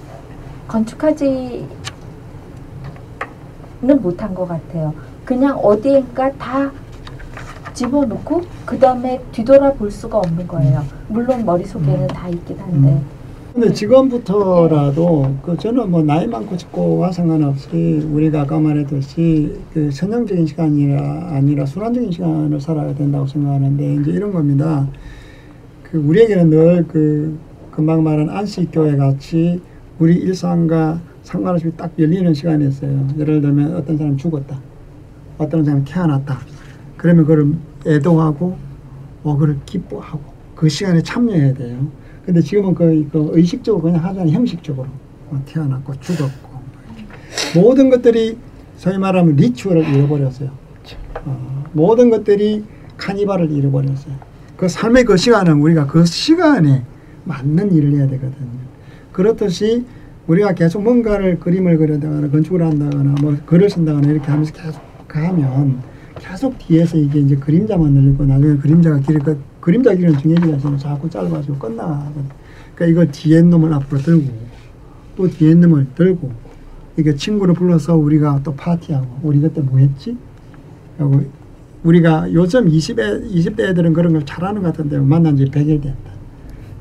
건축하지는 0.68 1.68
못한 4.02 4.34
것 4.34 4.48
같아요. 4.48 4.94
그냥 5.26 5.58
어디엔가 5.58 6.34
다 6.34 6.72
집어넣고 7.74 8.44
그 8.66 8.78
다음에 8.80 9.22
뒤돌아볼 9.32 9.92
수가 9.92 10.20
없는 10.20 10.48
거예요. 10.48 10.84
물론 11.08 11.46
머릿속에는 11.46 12.08
다 12.08 12.28
있긴 12.30 12.60
한데 12.60 13.02
근데 13.54 13.74
지금부터라도 13.74 15.36
그 15.44 15.58
저는 15.58 15.92
뭐 15.92 16.02
나이 16.02 16.26
많고 16.26 16.56
적고와 16.56 17.12
상관없이 17.12 18.02
우리가 18.10 18.42
아까 18.42 18.58
말했듯이 18.60 19.54
그 19.74 19.92
선정적인 19.92 20.46
시간이라 20.46 21.32
아니라 21.36 21.66
순환적인 21.66 22.12
시간을 22.12 22.62
살아야 22.62 22.96
된다고 22.96 23.28
생각하는데 23.28 23.96
이제 23.96 24.12
이런 24.12 24.32
겁니다. 24.32 24.88
그 25.84 25.98
우리에게는 25.98 26.50
늘 26.50 26.86
그 26.88 27.38
금방 27.72 28.04
말한 28.04 28.30
안식교회 28.30 28.96
같이 28.98 29.62
우리 30.00 30.16
일상과 30.16 31.00
상관없이 31.24 31.72
딱 31.78 31.92
열리는 32.00 32.34
시간이 32.34 32.68
있어요. 32.68 33.08
예를 33.18 33.42
들면 33.42 33.76
어떤 33.76 33.98
사람 33.98 34.18
죽었다. 34.18 34.60
어떤 35.38 35.64
사람 35.64 35.84
태어났다. 35.86 36.40
그러면 36.98 37.26
그걸 37.26 37.54
애도하고 37.86 38.58
뭐 39.24 39.38
그걸 39.38 39.58
기뻐하고 39.66 40.22
그 40.56 40.68
시간에 40.70 41.02
참여해야 41.02 41.54
돼요. 41.54 41.88
근데 42.26 42.42
지금은 42.42 42.76
그, 42.76 43.08
그 43.12 43.30
의식적으로 43.34 43.84
그냥 43.84 44.04
하잖아요. 44.04 44.32
형식적으로. 44.32 44.88
뭐 45.30 45.42
태어났고 45.46 45.94
죽었고. 46.00 46.52
모든 47.56 47.90
것들이 47.90 48.38
소위 48.78 48.98
말하면 48.98 49.36
리추얼을 49.36 49.88
잃어버렸어요. 49.88 50.50
어, 51.26 51.64
모든 51.74 52.10
것들이 52.10 52.64
카니발을 52.98 53.52
잃어버렸어요. 53.52 54.14
그 54.58 54.68
삶의 54.68 55.06
그 55.06 55.18
시간은 55.18 55.60
우리가 55.62 55.88
그 55.88 56.06
시간에 56.06 56.84
맞는 57.24 57.74
일을 57.74 57.94
해야 57.94 58.08
되거든요. 58.08 58.62
그렇듯이 59.12 59.86
우리가 60.28 60.54
계속 60.54 60.84
뭔가를 60.84 61.40
그림을 61.40 61.78
그린다거나 61.78 62.30
건축을 62.30 62.62
한다거나 62.62 63.16
뭐 63.22 63.36
글을 63.46 63.70
쓴다거나 63.70 64.10
이렇게 64.10 64.28
하면서 64.28 64.54
계속 64.54 64.82
가면 65.08 65.82
계속 66.20 66.58
뒤에서 66.60 66.98
이게 66.98 67.20
이제 67.20 67.36
그림자만 67.36 67.92
늘리고 67.92 68.26
나중에 68.26 68.58
그림자가 68.58 69.00
길그 69.00 69.40
그림자 69.62 69.94
길은 69.94 70.18
중요해지면 70.18 70.78
자꾸 70.78 71.10
짧아지고 71.10 71.58
끝나거든. 71.58 72.24
그러니까 72.76 72.86
이거 73.04 73.12
뒤에 73.12 73.42
놈을 73.42 73.74
앞으로 73.74 74.02
들고 74.02 74.28
또 75.16 75.30
뒤에 75.30 75.54
놈을 75.54 75.88
들고 75.96 76.32
이게 76.98 77.16
친구를 77.16 77.54
불러서 77.54 77.96
우리가 77.96 78.42
또 78.44 78.54
파티하고 78.56 79.08
우리 79.24 79.40
그때 79.40 79.62
뭐 79.62 79.78
했지? 79.80 80.18
하고 80.98 81.24
우리가 81.84 82.34
요즘 82.34 82.68
20대 82.68 83.32
20대 83.32 83.62
애들은 83.70 83.94
그런 83.94 84.14
걸 84.14 84.26
잘하는 84.26 84.62
것 84.62 84.70
같은데 84.70 85.00
만난 85.00 85.38
지 85.38 85.46
100일 85.46 85.82
됐다. 85.82 86.12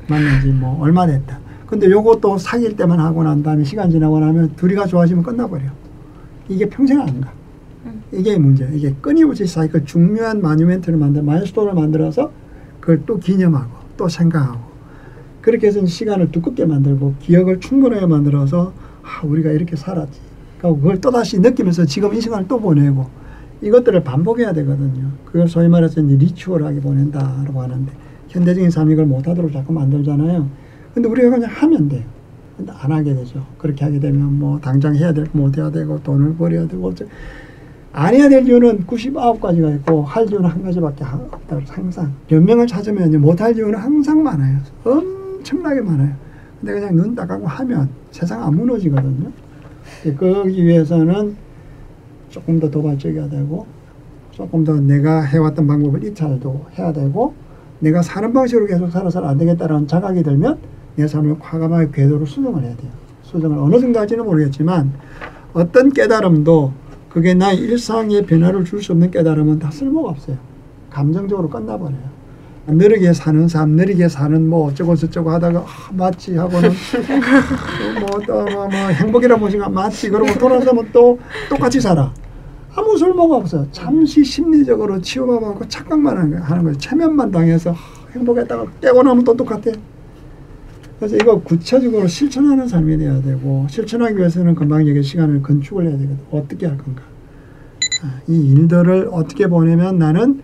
만난 0.07 0.41
지 0.41 0.47
뭐 0.49 0.81
얼마 0.81 1.07
됐다. 1.07 1.39
근데 1.67 1.89
요것도 1.89 2.37
사귈 2.37 2.75
때만 2.75 2.99
하고 2.99 3.23
난 3.23 3.41
다음에 3.41 3.63
시간 3.63 3.89
지나고 3.89 4.19
나면 4.19 4.55
둘이가 4.57 4.85
좋아지면 4.87 5.23
끝나버려. 5.23 5.63
이게 6.49 6.67
평생 6.67 6.99
안 6.99 7.21
가. 7.21 7.31
이게 8.11 8.37
문제야. 8.37 8.69
이게 8.69 8.93
끊임없이 8.99 9.45
사이클 9.45 9.85
중요한 9.85 10.41
마뉴멘트를 10.41 10.97
만들, 10.99 11.23
마일스톤을 11.23 11.73
만들어서 11.73 12.31
그걸 12.81 13.03
또 13.05 13.17
기념하고 13.17 13.71
또 13.95 14.09
생각하고 14.09 14.59
그렇게 15.41 15.67
해서 15.67 15.85
시간을 15.85 16.31
두껍게 16.31 16.65
만들고 16.65 17.15
기억을 17.19 17.59
충분하게 17.59 18.05
만들어서 18.07 18.73
아, 19.01 19.25
우리가 19.25 19.51
이렇게 19.51 19.75
살았지. 19.75 20.19
그리고 20.59 20.77
그걸 20.77 20.99
또다시 21.01 21.39
느끼면서 21.39 21.85
지금 21.85 22.13
이 22.13 22.21
시간을 22.21 22.47
또 22.47 22.59
보내고 22.59 23.07
이것들을 23.61 24.03
반복해야 24.03 24.53
되거든요. 24.53 25.09
그걸 25.25 25.47
소위 25.47 25.67
말해서 25.67 26.01
이제 26.01 26.15
리추얼하게 26.17 26.81
보낸다라고 26.81 27.61
하는데 27.61 27.91
현대적인 28.27 28.69
삶이 28.69 28.91
그걸 28.95 29.05
못하도록 29.05 29.51
자꾸 29.51 29.73
만들잖아요. 29.73 30.47
근데 30.93 31.07
우리가 31.09 31.29
그냥 31.29 31.49
하면 31.51 31.89
돼요. 31.89 32.03
근데 32.57 32.71
안 32.75 32.91
하게 32.91 33.15
되죠. 33.15 33.45
그렇게 33.57 33.83
하게 33.85 33.99
되면 33.99 34.37
뭐 34.37 34.59
당장 34.59 34.95
해야 34.95 35.13
될거못 35.13 35.57
해야 35.57 35.71
되고 35.71 36.01
돈을 36.03 36.35
버려야 36.35 36.67
되고 36.67 36.87
어째- 36.89 37.07
안 37.93 38.13
해야 38.13 38.29
될 38.29 38.47
이유는 38.47 38.85
99가지가 38.87 39.75
있고 39.77 40.03
할 40.03 40.25
이유는 40.29 40.49
한 40.49 40.63
가지밖에 40.63 41.03
하- 41.03 41.17
없다고 41.17 41.61
항상 41.67 42.13
변명을 42.27 42.67
찾으면 42.67 43.19
못할 43.19 43.55
이유는 43.55 43.75
항상 43.77 44.23
많아요. 44.23 44.57
엄청나게 44.85 45.81
많아요. 45.81 46.13
근데 46.59 46.73
그냥 46.73 46.95
눈딱 46.95 47.27
감고 47.27 47.47
하면 47.47 47.89
세상 48.11 48.43
안 48.43 48.55
무너지거든요. 48.55 49.31
그러기 50.17 50.63
위해서는 50.65 51.35
조금 52.29 52.59
더 52.59 52.69
도발적이어야 52.69 53.27
되고 53.29 53.65
조금 54.31 54.63
더 54.63 54.79
내가 54.79 55.21
해왔던 55.21 55.67
방법을 55.67 56.03
이탈도 56.05 56.67
해야 56.77 56.93
되고 56.93 57.33
내가 57.79 58.01
사는 58.01 58.31
방식으로 58.31 58.67
계속 58.67 58.89
살아서 58.89 59.21
안 59.25 59.37
되겠다라는 59.37 59.87
자각이 59.87 60.23
들면 60.23 60.59
내 60.95 61.07
삶을 61.07 61.39
과감하게 61.39 61.89
궤도로 61.91 62.25
수정을 62.25 62.63
해야 62.63 62.75
돼요. 62.77 62.91
수정을 63.23 63.57
어느 63.57 63.79
정도 63.81 63.99
할지는 63.99 64.23
모르겠지만 64.23 64.91
어떤 65.53 65.89
깨달음도 65.89 66.71
그게 67.13 67.33
나의 67.33 67.57
일상에 67.57 68.21
변화를 68.21 68.63
줄 68.65 68.81
수 68.81 68.93
없는 68.93 69.11
깨달음은 69.11 69.59
다 69.59 69.69
쓸모가 69.69 70.09
없어요. 70.11 70.37
감정적으로 70.89 71.49
끝나버려요. 71.49 72.21
느리게 72.67 73.11
사는 73.13 73.47
삶, 73.47 73.71
느리게 73.71 74.07
사는 74.07 74.47
뭐 74.47 74.67
어쩌고 74.67 74.95
저쩌고 74.95 75.31
하다가 75.31 75.59
아, 75.59 75.65
맞지 75.93 76.37
하고는 76.37 76.71
뭐또뭐 78.01 78.67
뭐 78.67 78.69
행복이라 78.69 79.35
뭐지가 79.37 79.67
맞지 79.69 80.09
그러고 80.09 80.37
돌아서면 80.37 80.89
또 80.93 81.19
똑같이 81.49 81.81
살아. 81.81 82.13
아무 82.73 82.97
쓸모가 82.97 83.35
없어요. 83.37 83.67
잠시 83.71 84.23
심리적으로 84.23 85.01
치유받고 85.01 85.67
착각만. 85.67 86.17
하는 86.41 86.63
거예요. 86.63 86.77
체면만 86.77 87.31
당해서 87.31 87.71
아, 87.71 87.75
행복했다가 88.13 88.65
깨고 88.81 89.03
나면 89.03 89.23
또 89.23 89.35
똑같아. 89.35 89.71
그래서 91.01 91.15
이거 91.15 91.41
구체적으로 91.41 92.05
실천하는 92.05 92.67
삶이 92.67 92.95
돼야 92.99 93.19
되고 93.23 93.65
실천하기 93.67 94.15
위해서는 94.19 94.53
금방 94.53 94.87
얘기 94.87 95.01
시간을 95.01 95.41
건축을 95.41 95.87
해야 95.87 95.97
되거든. 95.97 96.19
어떻게 96.29 96.67
할 96.67 96.77
건가? 96.77 97.01
아, 98.03 98.21
이 98.27 98.39
일들을 98.51 99.09
어떻게 99.11 99.47
보내면 99.47 99.97
나는 99.97 100.43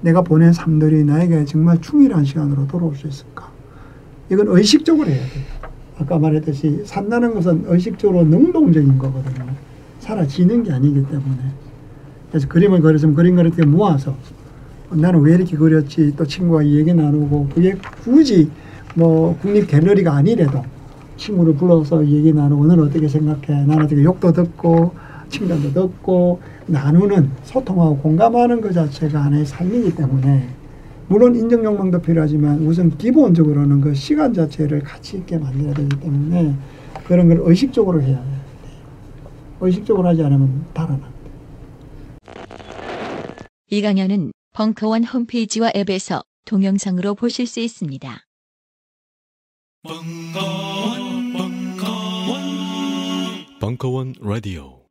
내가 0.00 0.22
보낸 0.22 0.54
삶들이 0.54 1.04
나에게 1.04 1.44
정말 1.44 1.78
충실한 1.82 2.24
시간으로 2.24 2.66
돌아올 2.68 2.96
수 2.96 3.06
있을까? 3.06 3.52
이건 4.30 4.46
의식적으로 4.48 5.10
해야 5.10 5.18
돼요. 5.18 5.44
아까 5.98 6.18
말했듯이 6.18 6.84
산다는 6.86 7.34
것은 7.34 7.64
의식적으로 7.66 8.24
능동적인 8.24 8.96
거거든요. 8.96 9.46
사라지는 10.00 10.62
게 10.62 10.72
아니기 10.72 11.06
때문에. 11.06 11.36
그래서 12.30 12.48
그림을 12.48 12.80
그렸으면 12.80 13.14
그림 13.14 13.36
그릴 13.36 13.54
때 13.54 13.66
모아서 13.66 14.16
나는 14.90 15.20
왜 15.20 15.34
이렇게 15.34 15.54
그렸지 15.54 16.14
또 16.16 16.24
친구와 16.24 16.64
얘기 16.64 16.94
나누고 16.94 17.50
그게 17.54 17.74
굳이 18.02 18.48
뭐 18.94 19.36
국립 19.38 19.66
갤러리가 19.66 20.14
아니래도 20.14 20.62
친구를 21.16 21.54
불러서 21.54 22.06
얘기 22.06 22.32
나누고 22.32 22.66
너는 22.66 22.84
어떻게 22.84 23.08
생각해 23.08 23.64
나는 23.64 23.84
어떻게 23.84 24.02
욕도 24.02 24.32
듣고 24.32 24.94
칭찬도 25.28 25.72
듣고 25.72 26.40
나누는 26.66 27.30
소통하고 27.44 27.98
공감하는 27.98 28.60
것 28.60 28.72
자체가 28.72 29.24
하나의 29.24 29.46
삶이기 29.46 29.94
때문에 29.94 30.48
물론 31.08 31.34
인정 31.34 31.64
욕망도 31.64 32.00
필요하지만 32.00 32.66
우선 32.66 32.96
기본적으로는 32.96 33.80
그 33.80 33.94
시간 33.94 34.32
자체를 34.32 34.80
가치 34.80 35.18
있게 35.18 35.38
만들어야 35.38 35.74
되기 35.74 36.00
때문에 36.00 36.54
그런 37.04 37.28
걸 37.28 37.40
의식적으로 37.42 38.00
해야 38.00 38.16
돼요. 38.16 38.42
의식적으로 39.60 40.08
하지 40.08 40.22
않으면 40.22 40.64
달아납니다. 40.72 41.10
이 43.70 43.80
강연은 43.80 44.32
벙커원 44.54 45.04
홈페이지와 45.04 45.70
앱에서 45.74 46.22
동영상으로 46.44 47.14
보실 47.14 47.46
수 47.46 47.60
있습니다. 47.60 48.24
벙커원, 49.84 51.32
벙커원, 51.32 52.40
벙커원 53.60 54.14
라디오. 54.20 54.86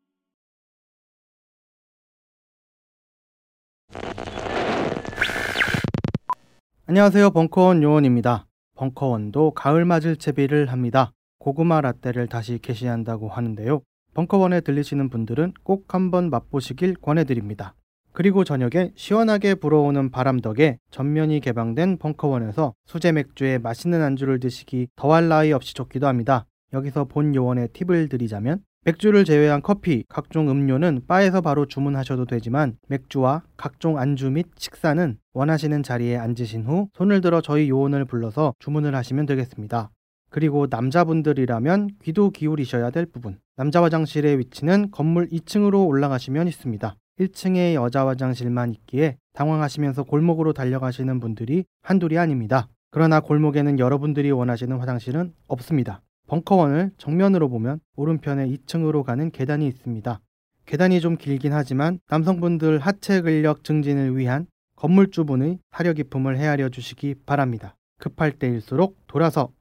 안녕하세요. 6.88 7.30
벙커원 7.32 7.82
요원입니다. 7.84 8.48
벙커원도 8.76 9.52
가을 9.52 9.86
맞을 9.86 10.18
채비를 10.18 10.70
합니다. 10.70 11.14
고구마 11.40 11.80
라떼를 11.80 12.28
다시 12.28 12.60
게시한다고 12.62 13.30
하는데요. 13.30 13.84
벙커원에 14.14 14.60
들리시는 14.60 15.10
분들은 15.10 15.54
꼭 15.64 15.94
한번 15.94 16.30
맛보시길 16.30 16.96
권해드립니다. 16.96 17.76
그리고 18.14 18.44
저녁에 18.44 18.92
시원하게 18.96 19.56
불어오는 19.56 20.12
바람 20.12 20.40
덕에 20.40 20.78
전면이 20.92 21.40
개방된 21.40 21.98
벙커원에서 21.98 22.74
수제 22.86 23.12
맥주에 23.14 23.58
맛있는 23.58 24.02
안주를 24.02 24.40
드시기 24.40 24.88
더할 24.96 25.30
나위 25.30 25.52
없이 25.54 25.74
좋기도 25.74 26.08
합니다. 26.08 26.46
여기서 26.74 27.06
본 27.06 27.36
요원의 27.36 27.70
팁을 27.74 28.10
드리자면 28.10 28.64
맥주를 28.84 29.26
제외한 29.26 29.62
커피, 29.62 30.04
각종 30.10 30.50
음료는 30.50 31.02
바에서 31.08 31.42
바로 31.42 31.68
주문하셔도 31.68 32.26
되지만 32.26 32.78
맥주와 32.88 33.44
각종 33.56 34.00
안주 34.00 34.32
및 34.32 34.48
식사는 34.58 35.18
원하시는 35.34 35.84
자리에 35.84 36.18
앉으신 36.18 36.66
후 36.66 36.88
손을 36.96 37.22
들어 37.22 37.42
저희 37.42 37.70
요원을 37.70 38.06
불러서 38.06 38.56
주문을 38.58 38.96
하시면 38.96 39.28
되겠습니다. 39.28 39.92
그리고 40.32 40.66
남자분들이라면 40.68 41.90
귀도 42.04 42.32
기울이셔야 42.32 42.90
될 42.90 43.06
부분. 43.06 43.38
남자 43.56 43.84
화장실의 43.84 44.40
위치는 44.40 44.90
건물 44.90 45.28
2층으로 45.28 45.86
올라가시면 45.86 46.48
있습니다. 46.48 46.96
1층에 47.20 47.74
여자 47.74 48.08
화장실만 48.08 48.72
있기에 48.74 49.18
당황하시면서 49.34 50.04
골목으로 50.04 50.54
달려가시는 50.54 51.20
분들이 51.20 51.66
한둘이 51.84 52.18
아닙니다. 52.18 52.68
그러나 52.90 53.20
골목에는 53.20 53.80
여러분들이 53.80 54.32
원하시는 54.32 54.78
화장실은 54.78 55.34
없습니다. 55.48 56.02
벙커원을 56.28 56.92
정면으로 56.98 57.50
보면 57.50 57.80
오른편에 57.96 58.48
2층으로 58.48 59.04
가는 59.04 59.32
계단이 59.32 59.68
있습니다. 59.68 60.20
계단이 60.66 61.02
좀 61.02 61.18
길긴 61.18 61.54
하지만 61.54 62.00
남성분들 62.10 62.80
하체 62.80 63.22
근력 63.22 63.64
증진을 63.64 64.18
위한 64.18 64.48
건물주분의 64.76 65.60
사려 65.72 65.94
깊음을 65.94 66.38
헤아려 66.38 66.70
주시기 66.70 67.16
바랍니다. 67.26 67.76
급할 67.98 68.32
때일수록 68.32 68.98
돌아서 69.08 69.52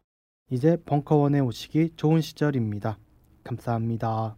이제 0.50 0.76
벙커원에 0.86 1.40
오시기 1.40 1.90
좋은 1.96 2.20
시절입니다. 2.20 2.98
감사합니다. 3.44 4.36